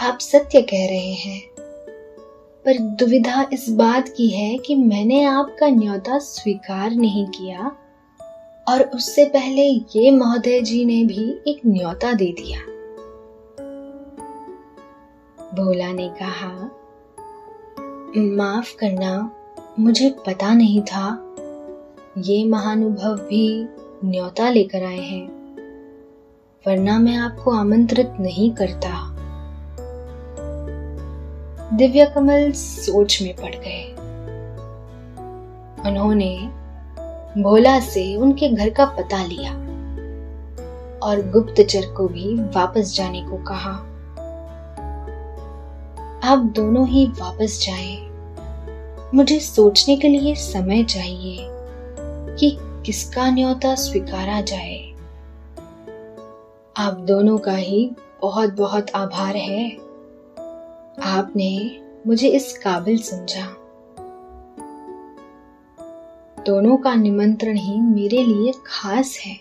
आप 0.00 0.18
सत्य 0.18 0.62
कह 0.62 0.86
रहे 0.86 1.12
हैं, 1.12 1.40
पर 2.64 2.78
दुविधा 2.78 3.48
इस 3.52 3.68
बात 3.70 4.08
की 4.08 4.28
है 4.28 4.58
कि 4.58 4.74
मैंने 4.74 5.24
आपका 5.24 5.68
न्योता 5.68 6.18
स्वीकार 6.18 6.90
नहीं 6.90 7.26
किया 7.26 7.76
और 8.68 8.82
उससे 8.82 9.24
पहले 9.24 9.62
ये 9.96 10.10
महोदय 10.10 10.60
जी 10.60 10.84
ने 10.84 11.04
भी 11.04 11.40
एक 11.46 11.60
न्योता 11.66 12.12
दे 12.12 12.32
दिया। 12.32 12.60
भोला 15.54 15.92
ने 15.92 16.08
कहा, 16.08 16.70
माफ़ 18.36 18.76
करना, 18.76 19.30
मुझे 19.78 20.10
पता 20.26 20.54
नहीं 20.54 20.82
था 20.82 21.27
ये 22.18 22.44
महानुभव 22.44 23.16
भी 23.16 23.68
न्योता 24.04 24.50
लेकर 24.50 24.84
आए 24.84 25.00
हैं। 25.00 25.28
वरना 26.66 26.98
मैं 26.98 27.16
आपको 27.16 27.50
आमंत्रित 27.50 28.12
नहीं 28.20 28.50
करता। 28.50 29.16
दिव्या 31.76 32.04
कमल 32.04 32.52
सोच 32.52 33.22
में 33.22 33.36
पड़ 33.36 33.54
गए। 33.54 33.94
उन्होंने 35.90 36.38
भोला 37.42 37.80
से 37.80 38.16
उनके 38.16 38.48
घर 38.48 38.70
का 38.70 38.84
पता 38.84 39.24
लिया 39.24 39.52
और 41.02 41.30
गुप्तचर 41.30 41.82
को 41.86 42.08
भी 42.08 42.34
वापस 42.34 42.96
जाने 42.96 43.22
को 43.22 43.36
कहा। 43.36 43.70
आप 46.32 46.38
दोनों 46.38 46.88
ही 46.88 47.06
वापस 47.06 47.66
जाएँ। 47.66 48.08
मुझे 49.14 49.40
सोचने 49.40 49.96
के 49.96 50.08
लिए 50.08 50.34
समय 50.34 50.84
चाहिए। 50.84 51.57
कि 52.38 52.58
किसका 52.60 53.30
न्योता 53.30 53.74
स्वीकारा 53.74 54.40
जाए। 54.40 54.92
आप 56.76 56.94
दोनों 56.94 57.38
का 57.38 57.56
ही 57.56 57.90
बहुत 58.22 58.52
बहुत 58.52 58.90
आभार 58.90 59.36
है। 59.36 59.70
आपने 61.02 61.80
मुझे 62.06 62.28
इस 62.28 62.58
काबिल 62.58 62.98
समझा। 62.98 63.46
दोनों 66.46 66.76
का 66.76 66.94
निमंत्रण 66.94 67.56
ही 67.56 67.80
मेरे 67.80 68.24
लिए 68.24 68.52
खास 68.66 69.18
है। 69.20 69.40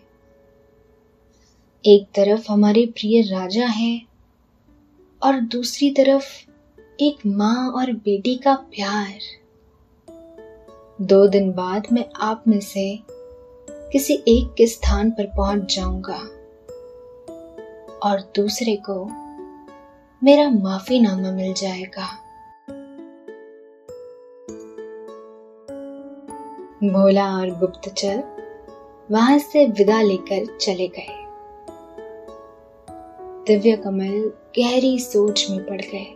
एक 1.86 2.06
तरफ़ 2.16 2.52
हमारे 2.52 2.86
प्रिय 2.86 3.22
राजा 3.22 3.66
हैं 3.66 4.08
और 5.24 5.40
दूसरी 5.40 5.92
तरफ़ 5.92 6.26
एक 7.00 7.18
माँ 7.26 7.72
और 7.72 7.92
बेटी 7.92 8.36
का 8.36 8.54
प्यार। 8.54 9.14
दो 11.02 11.28
दिन 11.28 11.52
बाद 11.52 11.88
मैं 11.92 12.06
आप 12.22 12.44
में 12.48 12.60
से 12.60 13.00
किसी 13.72 14.14
एक 14.14 14.56
के 14.58 14.68
स्थान 14.68 15.12
पर 15.12 15.26
पहुँच 15.26 15.76
जाऊँगा। 15.76 16.18
और 18.10 18.22
दूसरे 18.36 18.76
को 18.76 19.06
मेरा 20.24 20.50
माफीनामा 20.50 21.32
मिल 21.32 21.54
जाएगा। 21.54 22.06
भोला 26.84 27.38
और 27.38 27.50
गुप्तचर 27.50 28.24
वहाँ 29.12 29.40
से 29.40 29.66
विदा 29.66 30.02
लेकर 30.02 30.58
चले 30.58 30.88
गए। 30.88 31.26
दिव्य 33.48 33.78
कमल 33.78 34.32
गहरी 34.60 35.00
सोच 35.00 35.48
में 35.50 35.66
पड़ 35.66 35.82
गए 35.82 36.14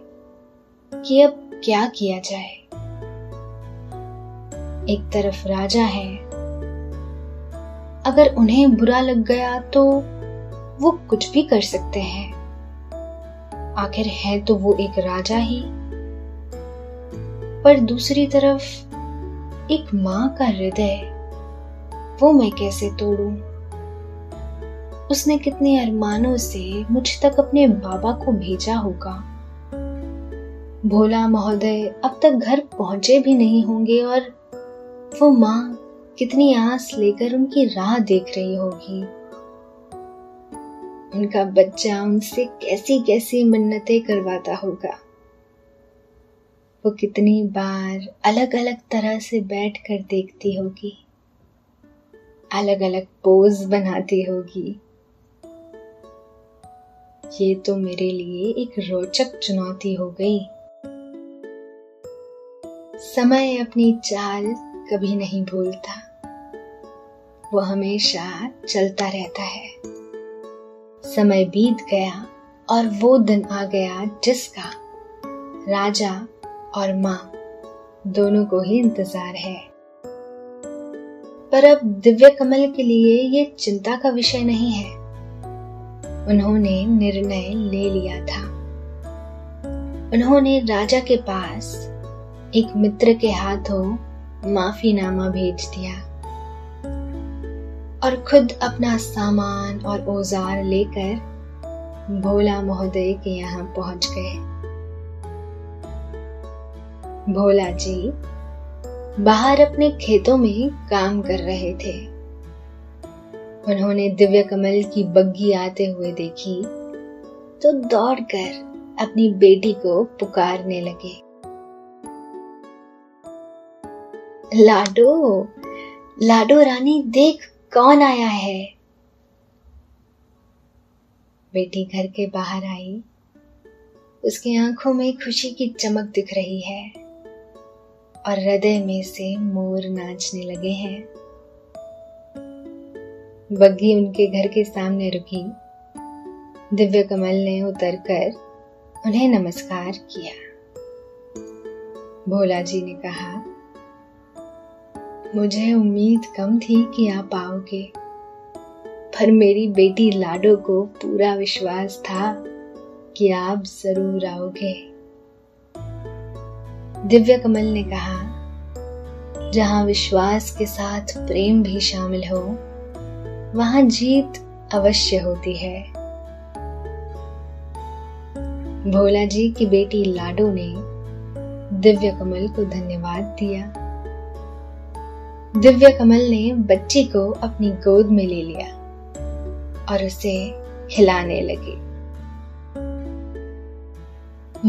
कि 1.01 1.21
अब 1.21 1.61
क्या 1.63 1.85
किया 1.85 2.19
जाए। 2.19 2.60
एक 4.89 5.09
तरफ़ 5.13 5.47
राजा 5.47 5.83
है। 5.83 6.17
अगर 8.03 8.35
उन्हें 8.37 8.77
बुरा 8.77 8.99
लग 8.99 9.23
गया 9.23 9.59
तो 9.59 9.83
वो 10.79 10.91
कुछ 10.91 11.31
भी 11.31 11.43
कर 11.43 11.61
सकते 11.61 11.99
हैं। 11.99 12.33
आखिर 13.73 14.07
है 14.07 14.39
तो 14.39 14.55
वो 14.55 14.73
एक 14.73 14.99
राजा 14.99 15.37
ही। 15.37 15.63
पर 17.63 17.79
दूसरी 17.79 18.27
तरफ़ 18.27 18.63
एक 19.71 19.93
माँ 19.93 20.35
का 20.39 20.45
हृदय, 20.45 20.95
वो 22.21 22.31
मैं 22.31 22.51
कैसे 22.51 22.89
तोड़ू? 22.89 23.29
उसने 25.11 25.37
कितने 25.37 25.85
अरमानों 25.85 26.37
से 26.37 26.85
मुझ 26.91 27.21
तक 27.21 27.39
अपने 27.39 27.67
बाबा 27.67 28.11
को 28.11 28.31
भेजा 28.31 28.75
होगा। 28.75 29.23
भोला 30.85 31.27
महोदय 31.27 31.95
अब 32.03 32.19
तक 32.23 32.31
घर 32.31 32.59
पहुँचे 32.59 33.19
भी 33.19 33.33
नहीं 33.33 33.63
होंगे 33.63 34.01
और 34.01 34.40
वो 35.11 35.31
माँ 35.31 35.79
कितनी 36.17 36.53
आस 36.53 36.91
लेकर 36.97 37.35
उनकी 37.35 37.65
राह 37.65 37.99
देख 37.99 38.25
रही 38.37 38.55
होगी। 38.55 39.01
उनका 41.17 41.43
बच्चा 41.43 42.03
उनसे 42.03 42.45
कैसी 42.45 42.99
कैसी 42.99 43.43
मन्नतें 43.43 44.01
करवाता 44.01 44.55
होगा। 44.55 44.99
वो 46.85 46.91
कितनी 46.91 47.43
बार 47.43 48.15
अलग 48.25 48.55
अलग 48.55 48.77
तरह 48.77 49.19
से 49.19 49.41
बैठकर 49.41 50.01
देखती 50.01 50.55
होगी। 50.55 51.05
अलग 52.53 52.81
अलग 52.81 53.05
पोज 53.05 53.63
बनाती 53.63 54.21
होगी। 54.21 54.81
ये 57.41 57.55
तो 57.55 57.75
मेरे 57.75 58.11
लिए 58.11 58.53
एक 58.53 58.71
रोचक 58.79 59.39
चुनौती 59.39 59.93
हो 59.93 60.15
गई। 60.21 60.39
समय 63.15 63.57
अपनी 63.57 63.99
चाल 64.03 64.70
कभी 64.93 65.15
नहीं 65.15 65.45
भूलता। 65.45 65.93
वो 67.53 67.59
हमेशा 67.59 68.51
चलता 68.69 69.07
रहता 69.07 69.43
है। 69.43 69.67
समय 71.03 71.45
बीत 71.45 71.77
गया 71.91 72.27
और 72.69 72.87
वो 72.87 73.17
दिन 73.17 73.43
आ 73.43 73.65
गया 73.65 74.05
जिसका 74.23 74.71
राजा 75.71 76.27
और 76.75 76.95
माँ 76.95 77.31
दोनों 78.07 78.45
को 78.45 78.61
ही 78.61 78.79
इंतज़ार 78.79 79.35
है। 79.35 79.67
पर 81.51 81.65
अब 81.65 81.79
दिव्य 81.83 82.29
कमल 82.29 82.71
के 82.71 82.83
लिए 82.83 83.21
ये 83.21 83.55
चिंता 83.59 83.95
का 83.95 84.09
विषय 84.09 84.43
नहीं 84.43 84.71
है। 84.71 84.95
उन्होंने 86.27 86.85
निर्णय 86.85 87.49
ले 87.49 87.89
लिया 87.89 88.25
था। 88.25 88.43
उन्होंने 90.13 90.59
राजा 90.59 90.99
के 90.99 91.15
पास 91.15 91.75
एक 92.55 92.75
मित्र 92.75 93.13
के 93.13 93.31
हाथों 93.31 94.10
माफीनामा 94.45 95.27
भेज 95.29 95.65
दिया। 95.75 95.93
और 97.99 98.15
खुद 98.27 98.51
अपना 98.63 98.95
सामान 98.97 99.79
और 99.79 100.05
औज़ार 100.09 100.63
लेकर 100.63 102.19
भोला 102.21 102.61
महोदय 102.61 103.13
के 103.13 103.29
यहाँ 103.29 103.63
पहुँच 103.77 104.07
गए। 104.07 104.33
भोला 107.33 107.69
जी 107.75 108.11
बाहर 109.19 109.61
अपने 109.61 109.89
खेतों 110.01 110.37
में 110.37 110.69
काम 110.89 111.21
कर 111.21 111.39
रहे 111.39 111.73
थे। 111.75 111.97
उन्होंने 113.67 114.09
दिव्य 114.09 114.43
कमल 114.43 114.83
की 114.83 115.03
बग्गी 115.13 115.51
आते 115.53 115.85
हुए 115.85 116.11
देखी 116.11 116.61
तो 117.61 117.71
दौड़कर 117.87 118.51
अपनी 119.01 119.31
बेटी 119.33 119.73
को 119.73 120.03
पुकारने 120.19 120.81
लगे। 120.81 121.13
लाडो 124.53 125.47
लाडो 126.21 126.61
रानी, 126.61 127.03
देख 127.07 127.51
कौन 127.73 128.01
आया 128.01 128.27
है? 128.27 128.73
बेटी 131.53 131.85
घर 131.85 132.07
के 132.07 132.27
बाहर 132.27 132.63
आई। 132.63 133.03
उसकी 134.23 134.55
आँखों 134.55 134.93
में 134.93 135.13
खुशी 135.13 135.51
की 135.51 135.67
चमक 135.67 136.03
दिख 136.03 136.33
रही 136.33 136.61
है 136.61 136.91
और 138.27 138.39
हृदय 138.39 138.83
में 138.85 139.03
से 139.03 139.37
मोर 139.37 139.81
नाचने 139.85 140.41
लगे 140.41 140.71
हैं। 140.71 141.01
बग्गी 143.53 143.95
उनके 143.95 144.27
घर 144.27 144.47
के 144.47 144.63
सामने 144.63 145.09
रुकी। 145.09 145.43
दिव्य 146.75 147.03
कमल 147.03 147.35
ने 147.35 147.61
उतरकर 147.61 148.31
उन्हें 149.05 149.27
नमस्कार 149.27 149.91
किया। 149.91 150.33
भोला 152.29 152.61
जी 152.61 152.81
ने 152.81 152.93
कहा 152.93 153.50
मुझे 155.35 155.73
उम्मीद 155.73 156.21
कम 156.37 156.59
थी 156.59 156.87
कि 156.95 157.07
आप 157.07 157.35
आओगे। 157.35 157.91
पर 158.87 159.31
मेरी 159.31 159.67
बेटी 159.67 160.11
लाडो 160.11 160.55
को 160.55 160.81
पूरा 160.81 161.35
विश्वास 161.35 162.03
था 162.05 162.43
कि 163.17 163.31
आप 163.31 163.63
ज़रूर 163.63 164.25
आओगे। 164.25 164.73
दिव्य 167.07 167.37
कमल 167.37 167.65
ने 167.65 167.83
कहा, 167.83 168.19
जहाँ 169.51 169.85
विश्वास 169.85 170.55
के 170.57 170.65
साथ 170.65 171.27
प्रेम 171.27 171.63
भी 171.63 171.79
शामिल 171.79 172.23
हो, 172.31 172.41
वहाँ 173.57 173.81
जीत 173.81 174.33
अवश्य 174.73 175.17
होती 175.17 175.53
है। 175.53 175.83
भोला 178.91 179.25
जी 179.25 179.51
की 179.51 179.65
बेटी 179.65 180.03
लाडो 180.03 180.51
ने 180.53 180.73
दिव्य 181.81 182.11
कमल 182.11 182.47
को 182.47 182.65
धन्यवाद 182.65 183.23
दिया। 183.39 183.80
दिव्य 185.57 185.89
कमल 185.91 186.21
ने 186.21 186.53
बच्ची 186.53 187.03
को 187.03 187.31
अपनी 187.31 187.69
गोद 187.69 188.09
में 188.09 188.23
ले 188.27 188.41
लिया 188.41 188.67
और 189.85 190.05
उसे 190.05 190.33
खिलाने 190.91 191.41
लगे। 191.41 191.75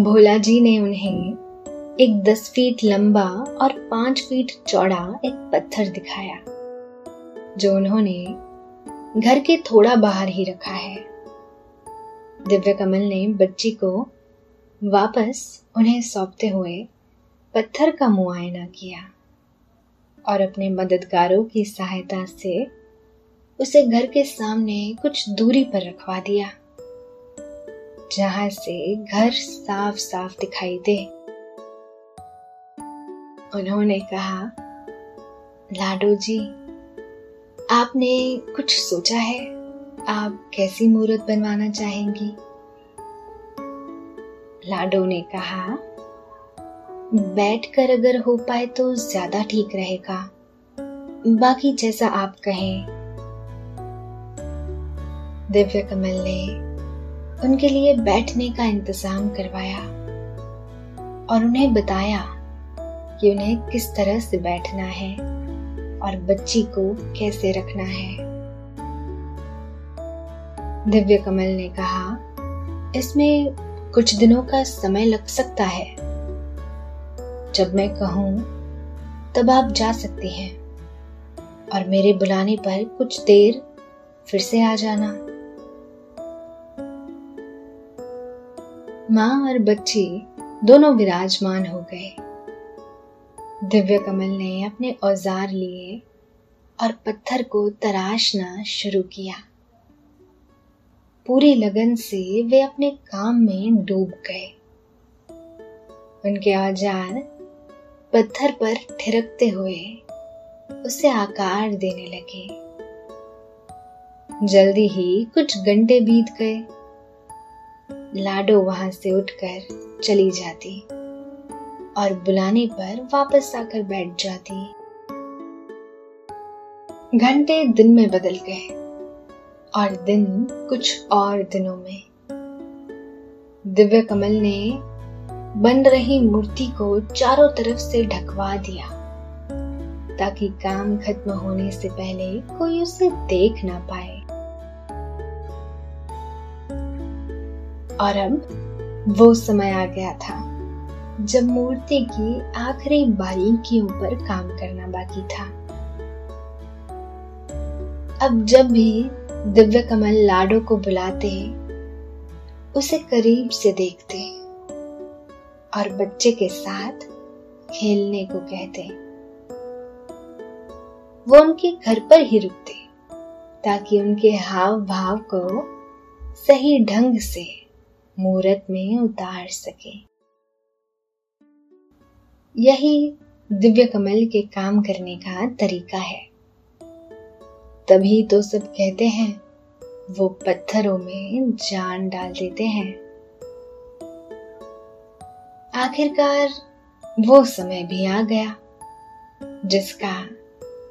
भोला 0.03 0.37
जी 0.39 0.61
ने 0.61 0.79
उन्हें 0.79 1.97
एक 2.01 2.23
दस 2.23 2.51
फीट 2.51 2.85
लंबा 2.85 3.25
और 3.61 3.73
पाँच 3.91 4.23
फीट 4.23 4.53
चौड़ा 4.69 5.21
एक 5.25 5.35
पत्थर 5.53 5.89
दिखाया, 5.89 6.39
जो 7.59 7.75
उन्होंने 7.77 8.25
घर 9.21 9.39
के 9.39 9.57
थोड़ा 9.57 9.95
बाहर 9.95 10.29
ही 10.29 10.45
रखा 10.45 10.75
है। 10.75 10.97
दिव्य 12.49 12.75
कमल 12.75 13.09
ने 13.09 13.27
बच्ची 13.29 13.71
को 13.71 14.09
वापस 14.85 15.65
उन्हें 15.77 16.01
सौंपते 16.03 16.49
हुए 16.49 16.89
पत्थर 17.55 17.91
का 17.91 18.09
मुआयना 18.09 18.67
किया। 18.67 18.99
और 20.29 20.41
अपने 20.41 20.71
मददगारों 20.71 21.45
की 21.45 21.65
सहायता 21.65 22.25
से 22.25 22.67
उसे 23.61 23.87
घर 23.87 24.07
के 24.07 24.25
सामने 24.25 24.97
कुछ 25.03 25.29
दूरी 25.29 25.65
पर 25.65 25.89
रखवा 25.89 26.21
दिया, 26.21 26.51
जहाँ 28.17 28.49
से 28.51 28.97
घर 28.97 29.31
साफ़ 29.31 29.97
साफ़ 29.97 30.33
दिखाई 30.41 30.79
दे। 30.79 31.05
उन्होंने 33.55 34.01
कहा, 34.01 34.53
लाडो 35.73 36.15
जी, 36.15 36.39
आपने 37.71 38.37
कुछ 38.57 38.79
सोचा 38.81 39.17
है? 39.17 39.47
आप 40.09 40.51
कैसी 40.55 40.89
मूर्त 40.89 41.21
बनवाना 41.21 41.71
चाहेंगी? 41.71 42.37
लाडो 44.71 45.05
ने 45.05 45.21
कहा 45.21 45.79
बैठकर 47.15 47.91
अगर 47.91 48.17
हो 48.17 48.37
पाए 48.37 48.67
तो 48.67 48.95
ज़्यादा 48.95 49.43
ठीक 49.43 49.75
रहेगा। 49.75 50.17
बाकी 51.41 51.73
जैसा 51.73 52.07
आप 52.09 52.37
कहें। 52.45 52.87
दिव्य 55.53 55.83
कमल 55.83 56.23
ने 56.25 56.43
उनके 57.45 57.69
लिए 57.69 57.95
बैठने 57.95 58.49
का 58.51 58.65
इंतज़ाम 58.65 59.29
करवाया 59.29 59.79
और 61.27 61.45
उन्हें 61.45 61.73
बताया 61.75 62.25
कि 63.21 63.31
उन्हें 63.31 63.57
किस 63.63 63.89
तरह 63.89 64.21
से 64.21 64.39
बैठना 64.39 64.85
है 64.85 65.13
और 66.01 66.17
बच्ची 66.21 66.63
को 66.63 66.95
कैसे 67.19 67.53
रखना 67.53 67.85
है। 67.85 68.17
दिव्य 70.91 71.17
कमल 71.17 71.53
ने 71.57 71.69
कहा, 71.69 72.17
इसमें 72.97 73.55
कुछ 73.95 74.15
दिनों 74.15 74.43
का 74.43 74.63
समय 74.63 75.05
लग 75.05 75.27
सकता 75.27 75.65
है। 75.65 76.12
जब 77.55 77.75
मैं 77.75 77.95
कहूँ, 77.95 78.41
तब 79.33 79.51
आप 79.51 79.73
जा 79.73 79.93
सकती 79.93 80.29
हैं। 80.29 80.63
और 81.75 81.89
मेरे 81.89 82.13
बुलाने 82.13 82.57
पर 82.57 82.85
कुछ 82.85 83.21
देर 83.21 83.63
फिर 84.29 84.41
से 84.41 84.63
आ 84.63 84.75
जाना। 84.75 85.07
माँ 89.11 89.49
और 89.49 89.59
बच्ची 89.59 90.23
दोनों 90.65 90.95
विराजमान 90.97 91.67
हो 91.67 91.81
गए। 91.81 92.17
दिव्य 93.65 93.99
कमल 93.99 94.31
ने 94.39 94.65
अपने 94.65 94.97
औज़ार 95.03 95.51
लिए 95.51 96.03
और 96.83 96.93
पत्थर 96.93 97.43
को 97.43 97.71
तराशना 97.71 98.63
शुरू 98.63 99.03
किया। 99.03 99.35
पूरी 101.27 101.55
लगन 101.55 101.95
से 101.95 102.43
वे 102.43 102.61
अपने 102.61 102.91
काम 102.91 103.35
में 103.35 103.85
डूब 103.85 104.09
गए। 104.09 104.53
उनके 106.25 106.55
औज़ार 106.57 107.42
पत्थर 108.13 108.51
पर 108.51 108.75
ठिरकते 109.01 109.49
हुए 109.49 110.03
उसे 110.87 111.09
आकार 111.09 111.75
देने 111.75 112.07
लगे। 112.07 112.49
जल्दी 114.47 114.89
ही 114.89 115.27
कुछ 115.35 115.59
घंटे 115.59 116.01
बीत 116.01 116.27
गए। 116.39 116.65
लाडो 118.23 118.61
वहाँ 118.61 118.91
से 118.91 119.11
उठकर 119.11 119.61
चली 120.05 120.31
जाती 120.31 120.81
और 121.97 122.13
बुलाने 122.13 122.67
पर 122.67 123.09
वापस 123.15 123.53
आकर 123.57 123.83
बैठ 123.83 124.09
जाती। 124.25 124.63
घंटे 127.19 127.65
दिन 127.65 127.95
में 127.95 128.11
बदल 128.11 128.39
गए 128.49 128.69
और 129.75 130.05
दिन 130.05 130.47
कुछ 130.51 131.07
और 131.07 131.43
दिनों 131.43 131.77
में। 131.77 132.03
दिव्य 133.67 134.03
कमल 134.03 134.33
ने 134.33 134.92
बन 135.57 135.83
रही 135.87 136.21
मूर्ति 136.21 136.67
को 136.67 137.01
चारों 137.01 137.49
तरफ़ 137.49 137.79
से 137.79 138.05
ढकवा 138.05 138.57
दिया, 138.57 138.87
ताकि 140.17 140.49
काम 140.49 140.97
खत्म 140.97 141.31
होने 141.31 141.71
से 141.71 141.89
पहले 141.89 142.41
कोई 142.59 142.83
उसे 142.83 143.11
देख 143.11 143.65
ना 143.65 143.79
पाए। 143.79 144.21
और 147.97 148.17
अब 148.17 149.05
वो 149.09 149.35
समय 149.35 149.71
आ 149.71 149.85
गया 149.87 150.13
था, 150.13 150.37
जब 151.21 151.43
मूर्ति 151.43 152.09
की 152.13 152.41
आखिरी 152.57 153.05
बारीकियों 153.05 153.87
पर 153.87 154.15
काम 154.15 154.49
करना 154.49 154.87
बाकी 154.87 155.23
था। 155.23 155.45
अब 158.27 158.45
जब 158.45 158.71
भी 158.71 159.11
दिव्य 159.47 159.83
कमल 159.83 160.15
लाडो 160.15 160.61
को 160.61 160.77
बुलाते 160.77 161.55
उसे 162.79 162.99
करीब 162.99 163.51
से 163.51 163.73
देखते 163.73 164.19
और 165.77 165.89
बच्चे 165.89 166.33
के 166.33 166.49
साथ 166.49 166.93
खेलने 167.71 168.25
को 168.25 168.39
कहते 168.39 168.83
वो 171.29 171.41
उनके 171.41 171.73
घर 171.73 172.01
पर 172.01 172.21
ही 172.21 172.39
रुकते, 172.39 172.75
ताकि 173.65 174.01
उनके 174.01 174.31
हाव 174.31 174.81
भाव 174.81 175.19
को 175.35 175.63
सही 176.35 176.85
ढंग 176.85 177.19
से 177.19 177.67
मूर्त 178.19 178.67
में 178.71 178.99
उतार 178.99 179.49
सके। 179.49 180.13
यही 182.57 183.15
दिव्य 183.53 183.85
कमल 183.85 184.27
के 184.27 184.43
काम 184.43 184.83
करने 184.83 185.17
का 185.17 185.47
तरीका 185.51 185.99
है। 185.99 186.29
तभी 187.89 188.23
तो 188.23 188.43
सब 188.43 188.63
कहते 188.63 189.07
हैं, 189.07 189.41
वो 190.11 190.29
पत्थरों 190.29 190.99
में 190.99 191.53
जान 191.53 192.09
डाल 192.09 192.33
देते 192.33 192.65
हैं। 192.65 193.02
आखिरकार 195.75 196.49
वो 197.21 197.45
समय 197.45 197.83
भी 197.83 198.07
आ 198.07 198.23
गया, 198.23 198.57
जिसका 199.65 200.27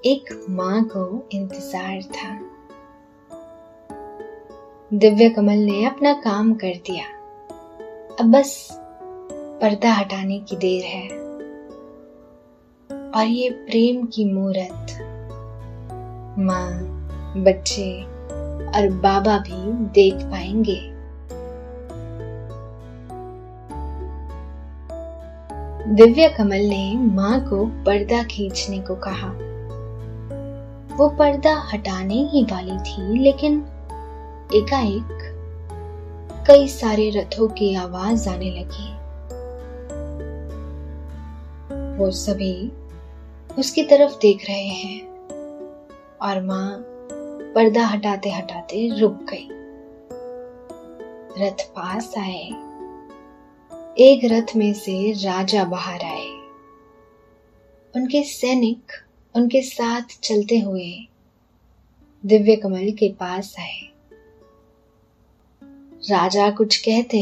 एक 0.05 0.45
माँ 0.49 0.83
को 0.83 1.29
इंतज़ार 1.31 2.01
था। 2.01 2.39
दिव्य 4.93 5.29
कमल 5.29 5.57
ने 5.57 5.85
अपना 5.85 6.13
काम 6.13 6.53
कर 6.53 6.73
दिया। 6.85 7.05
अब 8.19 8.31
बस 8.31 8.69
पर्दा 9.61 9.93
हटाने 9.93 10.39
की 10.39 10.55
देर 10.55 10.83
है। 10.83 11.07
और 13.11 13.25
ये 13.25 13.49
प्रेम 13.49 14.05
की 14.05 14.33
मूर्त, 14.33 14.97
माँ, 16.39 16.71
बच्चे 17.37 18.03
और 18.71 18.89
बाबा 18.89 19.37
भी 19.37 19.73
देख 19.73 20.15
पाएँगे। 20.15 20.90
दिव्य 25.87 26.29
कमल 26.29 26.59
ने 26.59 26.95
माँ 26.95 27.49
को 27.49 27.65
पर्दा 27.65 28.23
खींचने 28.23 28.79
को 28.79 28.95
कहा। 28.95 29.27
वो 30.95 31.09
पर्दा 31.09 31.69
हटाने 31.73 32.13
ही 32.13 32.43
वाली 32.43 32.77
थी, 32.77 33.19
लेकिन 33.19 33.65
एकाएक 34.53 35.17
कई 36.47 36.67
सारे 36.67 37.09
रथों 37.09 37.47
की 37.47 37.75
आवाज़ 37.75 38.29
आने 38.29 38.51
लगी। 38.51 38.93
वो 41.97 42.11
सभी 42.11 42.71
उसकी 43.59 43.83
तरफ़ 43.83 44.11
देख 44.21 44.45
रहे 44.49 44.67
हैं 44.67 45.07
और 46.21 46.41
माँ 46.41 46.85
पर्दा 47.55 47.85
हटाते 47.85 48.29
हटाते 48.29 48.99
रुक 48.99 49.13
गई। 49.13 49.47
रथ 51.43 51.69
पास 51.69 52.13
आए। 52.17 52.70
एक 53.97 54.21
रथ 54.25 54.55
में 54.55 54.73
से 54.73 55.11
राजा 55.13 55.63
बाहर 55.63 56.03
आए। 56.05 56.27
उनके 57.93 58.21
सैनिक 58.23 58.91
उनके 59.35 59.61
साथ 59.61 60.17
चलते 60.23 60.59
हुए 60.59 60.91
दिव्य 62.23 62.55
कमल 62.55 62.91
के 62.91 63.09
पास 63.11 63.53
आए। 63.59 63.81
राजा 66.09 66.49
कुछ 66.51 66.77
कहते 66.77 67.19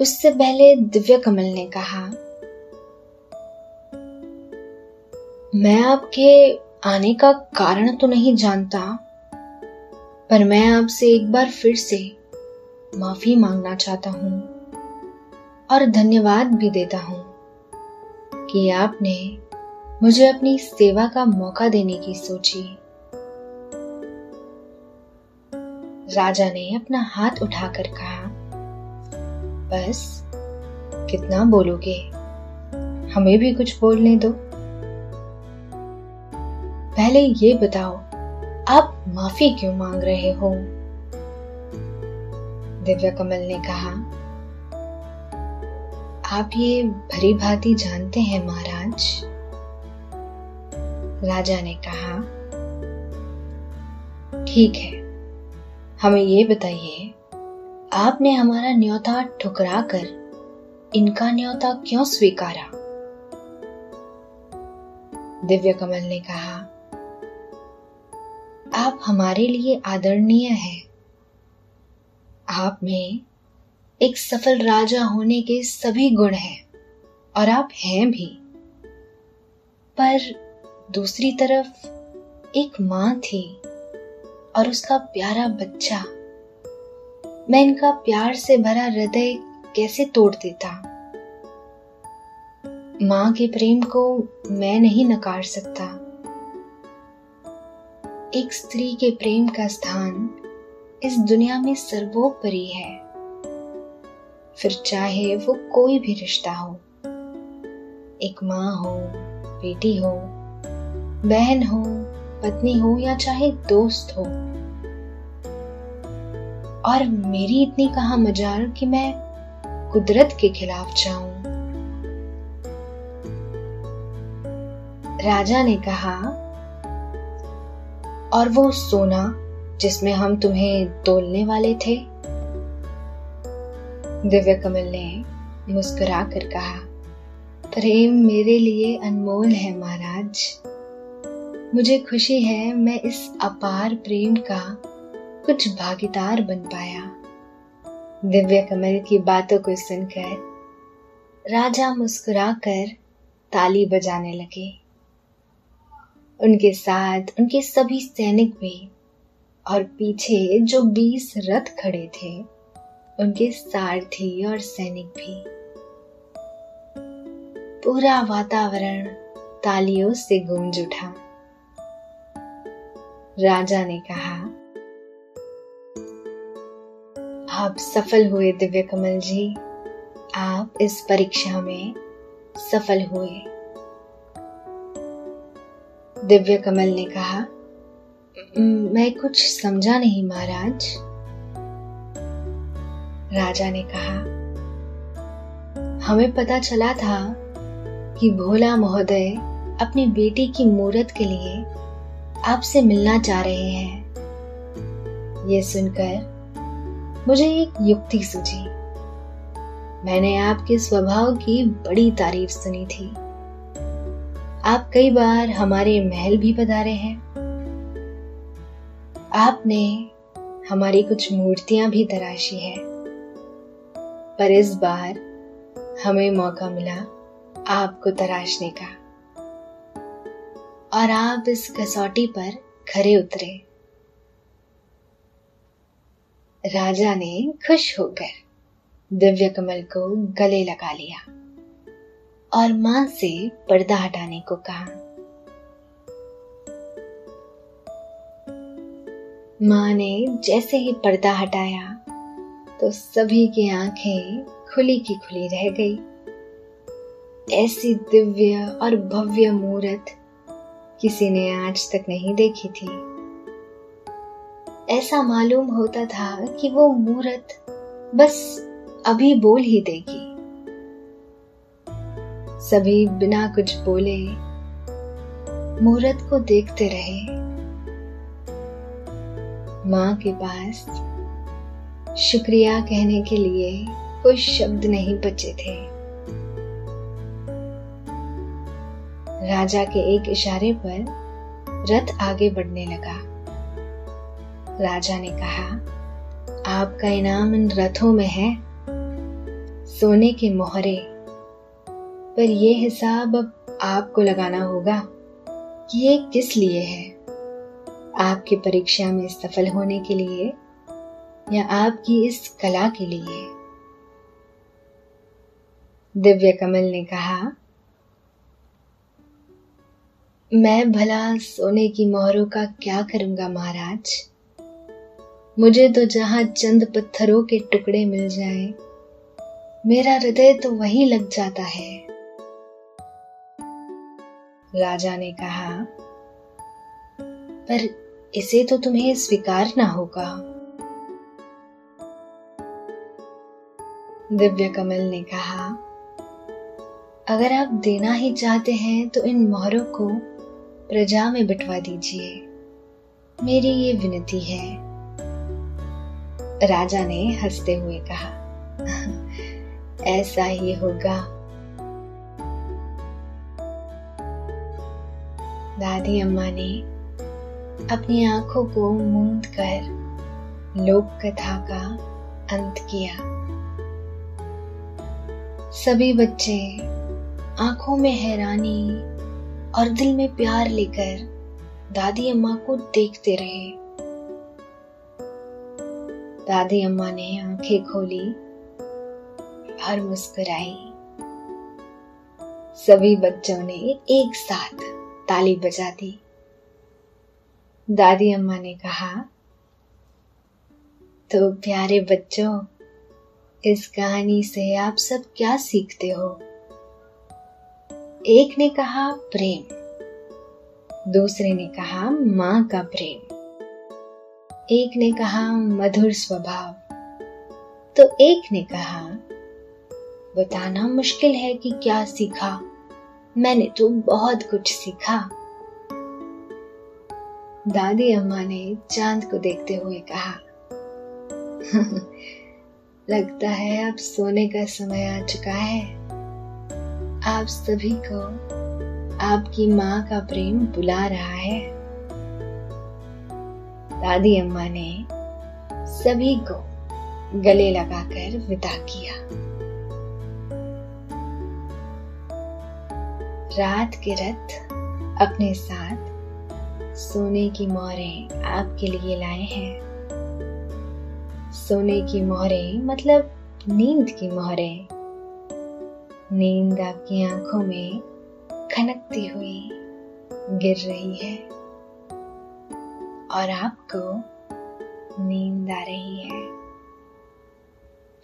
उससे 0.00 0.30
पहले 0.30 0.74
दिव्य 0.76 1.18
कमल 1.18 1.44
ने 1.44 1.66
कहा, 1.66 2.04
मैं 5.54 5.82
आपके 5.82 6.52
आने 6.88 7.14
का 7.14 7.32
कारण 7.32 7.96
तो 7.96 8.06
नहीं 8.06 8.34
जानता, 8.36 8.80
पर 10.30 10.44
मैं 10.44 10.66
आपसे 10.68 11.08
एक 11.08 11.30
बार 11.32 11.50
फिर 11.50 11.76
से 11.76 12.00
माफ़ी 12.98 13.36
मांगना 13.36 13.74
चाहता 13.74 14.10
हूँ। 14.10 14.51
और 15.72 15.86
धन्यवाद 15.86 16.46
भी 16.46 16.70
देता 16.70 16.98
हूँ 16.98 17.24
कि 18.46 18.70
आपने 18.70 19.38
मुझे 20.02 20.26
अपनी 20.26 20.58
सेवा 20.58 21.06
का 21.06 21.24
मौका 21.24 21.68
देने 21.68 21.94
की 21.94 22.14
सोची। 22.14 22.78
राजा 26.16 26.50
ने 26.50 26.76
अपना 26.76 27.00
हाथ 27.00 27.30
उठाकर 27.42 27.82
कहा, 27.82 28.30
बस, 29.68 30.24
कितना 30.94 31.44
बोलोगे? 31.44 32.10
हमें 33.14 33.38
भी 33.38 33.54
कुछ 33.54 33.80
बोलने 33.80 34.16
दो। 34.16 34.32
पहले 36.96 37.20
ये 37.20 37.54
बताओ, 37.54 37.96
आप 38.68 39.04
माफ़ी 39.08 39.50
क्यों 39.50 39.76
मांग 39.76 40.02
रहे 40.02 40.32
हो? 40.32 40.54
दिव्या 42.84 43.10
कमल 43.10 43.36
ने 43.36 43.58
कहा 43.58 44.11
आप 46.32 46.50
ये 46.56 46.82
भरी 46.82 47.34
भांति 47.34 47.74
जानते 47.74 48.20
हैं 48.20 48.46
महाराज? 48.46 49.20
राजा 51.24 51.60
ने 51.60 51.74
कहा, 51.74 52.20
ठीक 54.44 54.74
है, 54.74 55.00
हमें 56.02 56.22
ये 56.22 56.44
बताइए, 56.44 57.08
आपने 57.92 58.34
हमारा 58.34 58.72
न्योता 58.72 59.22
ठुकरा 59.22 59.82
कर 59.82 60.06
इनका 60.94 61.30
न्योता 61.30 61.72
क्यों 61.72 62.04
स्वीकारा? 62.04 62.70
दिव्य 65.46 65.72
कमल 65.72 66.00
ने 66.02 66.20
कहा, 66.20 66.56
आप 68.86 68.98
हमारे 69.06 69.46
लिए 69.48 69.80
आदरणीय 69.86 70.48
हैं। 70.48 70.82
आप 72.48 72.80
में 72.82 73.20
एक 74.02 74.18
सफल 74.18 74.58
राजा 74.58 75.04
होने 75.04 75.42
के 75.42 75.62
सभी 75.62 76.10
गुण 76.10 76.34
हैं, 76.34 76.68
और 77.36 77.48
आप 77.48 77.68
हैं 77.84 78.10
भी। 78.10 78.38
पर 80.00 80.18
दूसरी 80.90 81.32
तरफ़, 81.32 81.86
एक 82.56 82.70
माँ 82.80 83.20
थी, 83.20 83.56
और 84.56 84.68
उसका 84.68 84.98
प्यारा 84.98 85.48
बच्चा। 85.48 86.04
मैं 87.50 87.62
इनका 87.62 87.90
प्यार 87.90 88.34
से 88.34 88.58
भरा 88.58 88.84
हृदय 88.84 89.34
कैसे 89.76 90.04
तोड़ 90.04 90.34
देता? 90.34 90.70
माँ 93.02 93.32
के 93.32 93.46
प्रेम 93.46 93.80
को 93.80 94.22
मैं 94.50 94.80
नहीं 94.80 95.06
नकार 95.06 95.42
सकता। 95.42 95.84
एक 98.34 98.52
स्त्री 98.52 98.94
के 98.94 99.10
प्रेम 99.10 99.48
का 99.48 99.66
स्थान 99.66 100.30
इस 101.02 101.18
दुनिया 101.18 101.60
में 101.60 101.74
सर्वोपरि 101.74 102.66
है। 102.66 103.01
फिर 104.56 104.82
चाहे 104.86 105.36
वो 105.36 105.58
कोई 105.72 105.98
भी 105.98 106.14
रिश्ता 106.14 106.52
हो। 106.52 106.74
एक 108.22 108.40
माँ 108.42 108.76
हो, 108.76 108.96
बेटी 109.62 109.96
हो, 109.96 110.20
बहन 111.28 111.62
हो, 111.62 111.84
पत्नी 112.42 112.78
हो 112.78 112.98
या 112.98 113.16
चाहे 113.16 113.50
दोस्त 113.50 114.16
हो। 114.16 114.22
और 116.82 117.08
मेरी 117.08 117.62
इतनी 117.62 117.88
कहा 117.88 118.16
मजाल 118.16 118.70
कि 118.70 118.86
मैं 118.86 119.14
कुदरत 119.92 120.36
के 120.40 120.48
खिलाफ 120.48 120.94
जाऊँ। 120.94 121.42
राजा 125.24 125.62
ने 125.62 125.76
कहा, 125.76 126.38
और 128.32 128.48
वो 128.48 128.70
सोना 128.70 129.34
जिसमें 129.80 130.12
हम 130.12 130.36
तुम्हें 130.36 131.02
तोलने 131.02 131.44
वाले 131.44 131.74
थे 131.74 132.11
दिव्य 134.26 134.54
कमल 134.54 134.84
ने 134.88 135.72
मुस्कुरा 135.72 136.22
कर 136.24 136.46
कहा, 136.46 136.74
प्रेम 137.66 138.14
मेरे 138.26 138.58
लिए 138.58 138.96
अनमोल 138.98 139.48
है 139.48 139.78
महाराज। 139.78 140.60
मुझे 141.74 141.98
खुशी 141.98 142.42
है 142.42 142.74
मैं 142.74 143.00
इस 143.00 143.18
अपार 143.42 143.94
प्रेम 143.94 144.36
का 144.36 144.60
कुछ 145.46 145.68
भागीदार 145.68 146.42
बन 146.42 146.58
पाया। 146.66 147.02
दिव्य 148.24 148.62
कमल 148.62 149.00
की 149.08 149.18
बातों 149.18 149.58
को 149.58 149.76
सुनकर 149.76 150.30
राजा 151.44 151.94
मुस्कुराकर 151.94 152.86
ताली 153.52 153.84
बजाने 153.86 154.32
लगे। 154.32 154.70
उनके 156.40 156.72
साथ 156.72 157.38
उनके 157.40 157.62
सभी 157.62 158.00
सैनिक 158.00 158.54
भी 158.54 158.88
और 159.66 159.82
पीछे 159.82 160.58
जो 160.60 160.82
बीस 160.82 161.32
रथ 161.38 161.76
खड़े 161.82 162.10
थे 162.16 162.61
उनके 163.20 163.50
सारथी 163.52 164.44
और 164.44 164.58
सैनिक 164.58 165.06
भी। 165.06 165.44
पूरा 167.84 168.20
वातावरण 168.22 169.06
तालियों 169.64 170.12
से 170.12 170.38
गूंज 170.38 170.80
उठा। 170.80 171.14
राजा 173.38 173.84
ने 173.84 174.02
कहा, 174.10 174.36
आप 177.64 177.76
सफल 177.78 178.26
हुए, 178.30 178.52
दिव्य 178.52 178.82
कमल 178.82 179.18
जी। 179.18 179.54
आप 180.34 180.74
इस 180.80 181.00
परीक्षा 181.00 181.60
में 181.60 181.94
सफल 182.56 183.02
हुए। 183.02 183.42
दिव्य 186.16 186.56
कमल 186.56 186.88
ने 186.88 187.04
कहा 187.04 187.40
मैं 188.58 189.12
कुछ 189.14 189.62
समझा 189.62 189.98
नहीं, 189.98 190.26
महाराज। 190.26 191.11
राजा 193.32 193.70
ने 193.70 193.82
कहा, 193.82 194.12
हमें 196.06 196.32
पता 196.32 196.58
चला 196.58 196.92
था 196.92 197.34
कि 198.18 198.30
भोला 198.30 198.76
महोदय 198.76 199.30
अपनी 199.80 200.06
बेटी 200.06 200.46
की 200.46 200.64
मूर्त 200.64 201.10
के 201.10 201.24
लिए 201.24 201.64
आपसे 202.44 202.82
मिलना 202.82 203.18
चाह 203.18 203.42
रहे 203.42 203.70
हैं। 203.70 204.02
ये 205.48 205.62
सुनकर 205.62 206.32
मुझे 207.28 207.46
एक 207.46 207.70
युक्ति 207.82 208.22
सूझी। 208.22 208.64
मैंने 210.04 210.36
आपके 210.36 210.78
स्वभाव 210.78 211.36
की 211.36 211.64
बड़ी 211.64 212.10
तारीफ़ 212.10 212.50
सुनी 212.50 212.86
थी। 212.86 213.10
आप 214.64 214.90
कई 214.94 215.10
बार 215.10 215.50
हमारे 215.50 216.04
महल 216.04 216.36
भी 216.36 216.52
पधारे 216.52 216.92
हैं। 216.92 217.16
आपने 219.34 220.10
हमारी 220.70 221.02
कुछ 221.02 221.32
मूर्तियाँ 221.32 221.90
भी 221.90 222.04
तराशी 222.04 222.58
है। 222.58 222.91
पर 224.38 224.50
इस 224.50 224.74
बार 224.74 225.18
हमें 226.04 226.30
मौका 226.30 226.70
मिला 226.70 226.96
आपको 227.68 228.10
तराशने 228.10 228.70
का। 228.70 229.02
और 230.94 231.10
आप 231.10 231.44
इस 231.48 231.70
कसौटी 231.70 232.26
पर 232.26 232.52
खरे 232.92 233.16
उतरे। 233.16 233.66
राजा 236.66 237.14
ने 237.14 237.52
खुश 237.66 237.98
होकर 237.98 238.42
दिव्य 239.12 239.48
कमल 239.48 239.82
को 239.82 240.16
गले 240.16 240.64
लगा 240.64 240.92
लिया 240.92 241.32
और 242.54 242.72
माँ 242.72 243.06
से 243.06 243.48
पर्दा 243.48 243.96
हटाने 243.96 244.40
को 244.40 244.56
कहा। 244.56 244.86
माँ 249.62 249.94
ने 249.94 250.26
जैसे 250.28 250.76
ही 250.76 250.92
पर्दा 250.92 251.32
हटाया 251.32 252.01
तो 252.82 252.90
सभी 252.90 253.46
की 253.46 253.70
आँखें 253.70 254.44
खुली 254.74 254.98
की 254.98 255.14
खुली 255.14 255.48
रह 255.48 255.70
गई। 255.70 255.98
ऐसी 257.56 257.94
दिव्य 257.94 258.78
और 258.82 258.96
भव्य 258.96 259.50
मूर्त 259.50 260.04
किसी 261.00 261.30
ने 261.30 261.68
आज 261.68 261.92
तक 261.92 262.04
नहीं 262.08 262.34
देखी 262.34 262.68
थी। 262.68 262.86
ऐसा 264.98 265.22
मालूम 265.22 265.66
होता 265.66 266.04
था 266.04 266.46
कि 266.46 266.70
वो 266.70 266.88
मूर्त 266.88 267.66
बस 268.14 268.58
अभी 269.06 269.34
बोल 269.34 269.60
ही 269.60 269.80
देगी। 269.80 270.32
सभी 272.68 273.08
बिना 273.08 273.48
कुछ 273.48 273.76
बोले 273.76 274.18
मूर्त 275.84 276.30
को 276.30 276.38
देखते 276.38 276.88
रहे। 276.88 277.42
माँ 279.90 280.16
के 280.16 280.32
पास 280.32 280.86
शुक्रिया 282.16 282.80
कहने 282.80 283.22
के 283.22 283.36
लिए 283.36 283.86
कोई 284.22 284.36
शब्द 284.36 284.84
नहीं 284.84 285.18
बचे 285.18 285.52
थे। 285.52 285.86
राजा 289.48 289.84
के 289.84 290.14
एक 290.14 290.22
इशारे 290.28 290.72
पर 290.72 291.06
रथ 291.90 292.22
आगे 292.22 292.50
बढ़ने 292.50 292.86
लगा। 292.86 293.20
राजा 294.80 295.18
ने 295.18 295.30
कहा, 295.30 295.66
आपका 296.66 297.08
इनाम 297.08 297.54
इन 297.54 297.70
रथों 297.70 298.12
में 298.12 298.26
है। 298.26 298.58
सोने 299.86 300.32
के 300.32 300.50
मोहरे। 300.50 301.06
पर 302.36 302.42
यह 302.42 302.78
हिसाब 302.78 303.36
अब 303.36 303.78
आपको 303.82 304.22
लगाना 304.22 304.64
होगा 304.64 305.02
कि 305.90 305.98
ये 305.98 306.24
किस 306.32 306.56
लिए 306.56 306.80
है। 306.80 307.10
आपकी 308.20 308.56
परीक्षा 308.56 309.04
में 309.04 309.28
सफल 309.28 309.68
होने 309.68 310.00
के 310.00 310.14
लिए 310.14 310.52
या 311.46 311.64
आपकी 311.64 312.26
इस 312.26 312.48
कला 312.62 312.88
के 312.88 313.06
लिए? 313.06 313.48
दिव्य 316.14 316.52
कमल 316.52 316.90
ने 316.90 317.04
कहा, 317.04 317.52
मैं 320.52 320.92
भला 320.92 321.36
सोने 321.38 321.88
की 321.88 322.06
मोहरों 322.06 322.44
का 322.46 322.64
क्या 322.82 323.02
करूँगा 323.02 323.48
महाराज? 323.48 324.14
मुझे 325.56 325.88
तो 325.88 326.04
जहाँ 326.04 326.42
चंद 326.44 326.84
पत्थरों 326.94 327.42
के 327.42 327.58
टुकड़े 327.72 328.04
मिल 328.04 328.28
जाए, 328.28 328.66
मेरा 329.86 330.14
हृदय 330.14 330.52
तो 330.54 330.70
वहीं 330.70 331.06
लग 331.06 331.28
जाता 331.28 331.62
है। 331.62 332.06
राजा 334.72 335.16
ने 335.16 335.32
कहा, 335.32 335.86
पर 337.68 337.88
इसे 338.34 338.64
तो 338.64 338.76
तुम्हें 338.78 339.14
स्वीकार 339.14 339.72
ना 339.76 339.86
होगा। 339.86 340.28
दिव्य 344.32 344.68
कमल 344.68 345.00
ने 345.00 345.22
कहा, 345.22 345.66
अगर 347.28 347.52
आप 347.52 347.68
देना 347.68 348.12
ही 348.12 348.32
चाहते 348.32 348.72
हैं 348.72 349.08
तो 349.08 349.22
इन 349.22 349.48
मोहरों 349.48 349.84
को 349.84 350.08
प्रजा 350.88 351.30
में 351.30 351.46
बिठवा 351.46 351.78
दीजिए। 351.78 352.48
मेरी 353.44 353.68
ये 353.68 353.92
विनती 353.92 354.40
है। 354.40 354.76
राजा 356.68 357.04
ने 357.04 357.34
हँसते 357.34 357.74
हुए 357.74 357.98
कहा 357.98 358.30
ऐसा 360.04 360.44
ही 360.44 360.74
होगा। 360.74 361.18
दादी 365.78 366.20
अम्मा 366.20 366.50
ने 366.50 366.82
अपनी 367.94 368.24
आँखों 368.24 368.64
को 368.64 368.92
मूंद 368.92 369.46
कर 369.46 369.82
लोक 370.76 371.04
कथा 371.04 371.56
का 371.70 371.96
अंत 372.56 372.74
किया। 372.78 373.31
सभी 375.72 376.12
बच्चे 376.12 376.76
आँखों 377.62 377.96
में 377.96 378.10
हैरानी 378.10 378.92
और 379.72 379.88
दिल 379.88 380.14
में 380.14 380.36
प्यार 380.36 380.68
लेकर 380.68 381.18
दादी 381.92 382.30
अम्मा 382.30 382.54
को 382.56 382.76
देखते 382.76 383.36
रहे। 383.36 383.72
दादी 386.46 386.82
अम्मा 386.82 387.10
ने 387.10 387.40
आँखें 387.40 387.84
खोली 387.84 388.32
और 389.82 390.00
मुस्कुराई। 390.00 390.76
सभी 392.76 393.16
बच्चों 393.16 393.58
ने 393.58 393.98
एक 394.10 394.32
साथ 394.34 394.74
ताली 395.28 395.56
बजा 395.56 395.90
दी। 395.90 396.20
दादी 397.90 398.32
अम्मा 398.32 398.58
ने 398.58 398.74
कहा 398.74 399.24
तो 401.30 401.52
प्यारे 401.52 402.00
बच्चों 402.00 402.58
इस 403.64 403.88
कहानी 403.88 404.42
से 404.42 404.76
आप 404.76 404.96
सब 404.96 405.22
क्या 405.36 405.56
सीखते 405.56 406.10
हो? 406.10 406.38
एक 408.26 408.54
ने 408.58 408.68
कहा, 408.68 409.12
प्रेम. 409.12 409.62
दूसरे 411.12 411.52
ने 411.52 411.66
कहा, 411.66 412.10
माँ 412.10 412.68
का 412.68 412.82
प्रेम. 412.82 413.34
एक 414.70 414.90
ने 414.96 415.12
कहा, 415.12 415.52
मधुर 415.52 416.12
स्वभाव. 416.12 416.72
तो 417.96 418.16
एक 418.20 418.42
ने 418.52 418.62
कहा, 418.62 419.08
बताना 420.36 420.88
मुश्किल 420.88 421.32
है 421.32 421.54
कि 421.54 421.70
क्या 421.70 422.04
सीखा। 422.04 422.60
मैंने 423.38 423.70
तो 423.78 423.88
बहुत 423.88 424.42
कुछ 424.42 424.72
सीखा. 424.72 425.30
दादी 427.68 428.12
अम्मा 428.12 428.42
ने 428.42 428.76
चाँद 428.90 429.30
को 429.30 429.38
देखते 429.38 429.74
हुए 429.74 430.02
कहा 430.12 430.34
लगता 433.10 433.48
है 433.48 433.90
अब 433.90 433.96
सोने 433.96 434.48
का 434.48 434.64
समय 434.64 435.06
आ 435.08 435.26
चुका 435.26 435.50
है। 435.50 435.94
आप 437.22 437.46
सभी 437.46 437.90
को 437.90 438.20
आपकी 439.18 439.66
माँ 439.66 440.06
का 440.06 440.20
प्रेम 440.20 440.58
बुला 440.58 441.06
रहा 441.06 441.34
है। 441.34 441.60
दादी 444.00 444.38
अम्मा 444.38 444.68
ने 444.68 445.04
सभी 445.72 446.36
को 446.36 446.64
गले 447.40 447.70
लगाकर 447.70 448.38
विदा 448.38 448.76
किया। 448.76 449.14
रात 453.58 453.94
के 453.94 454.14
रथ 454.14 454.72
अपने 455.22 455.54
साथ 455.54 455.96
सोने 456.96 457.48
की 457.48 457.66
मोरें 457.66 458.42
आपके 458.42 458.86
लिए 458.86 459.16
लाए 459.16 459.42
हैं। 459.42 459.91
सोने 461.52 462.00
की 462.02 462.20
मोहरे 462.20 462.78
मतलब 462.78 463.30
नींद 463.68 464.10
की 464.10 464.30
मोहरें। 464.30 464.86
नींद 466.32 466.80
आपकी 466.80 467.24
आँखों 467.24 467.58
में 467.58 468.00
खनकती 468.52 469.26
हुई 469.26 469.70
गिर 470.32 470.76
रही 470.76 471.14
है 471.14 471.36
और 473.28 473.50
आपको 473.50 474.16
नींद 475.22 475.70
आ 475.70 475.82
रही 475.82 476.20
है। 476.20 476.48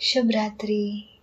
शुभ 0.01 0.31
रात्रि। 0.31 1.18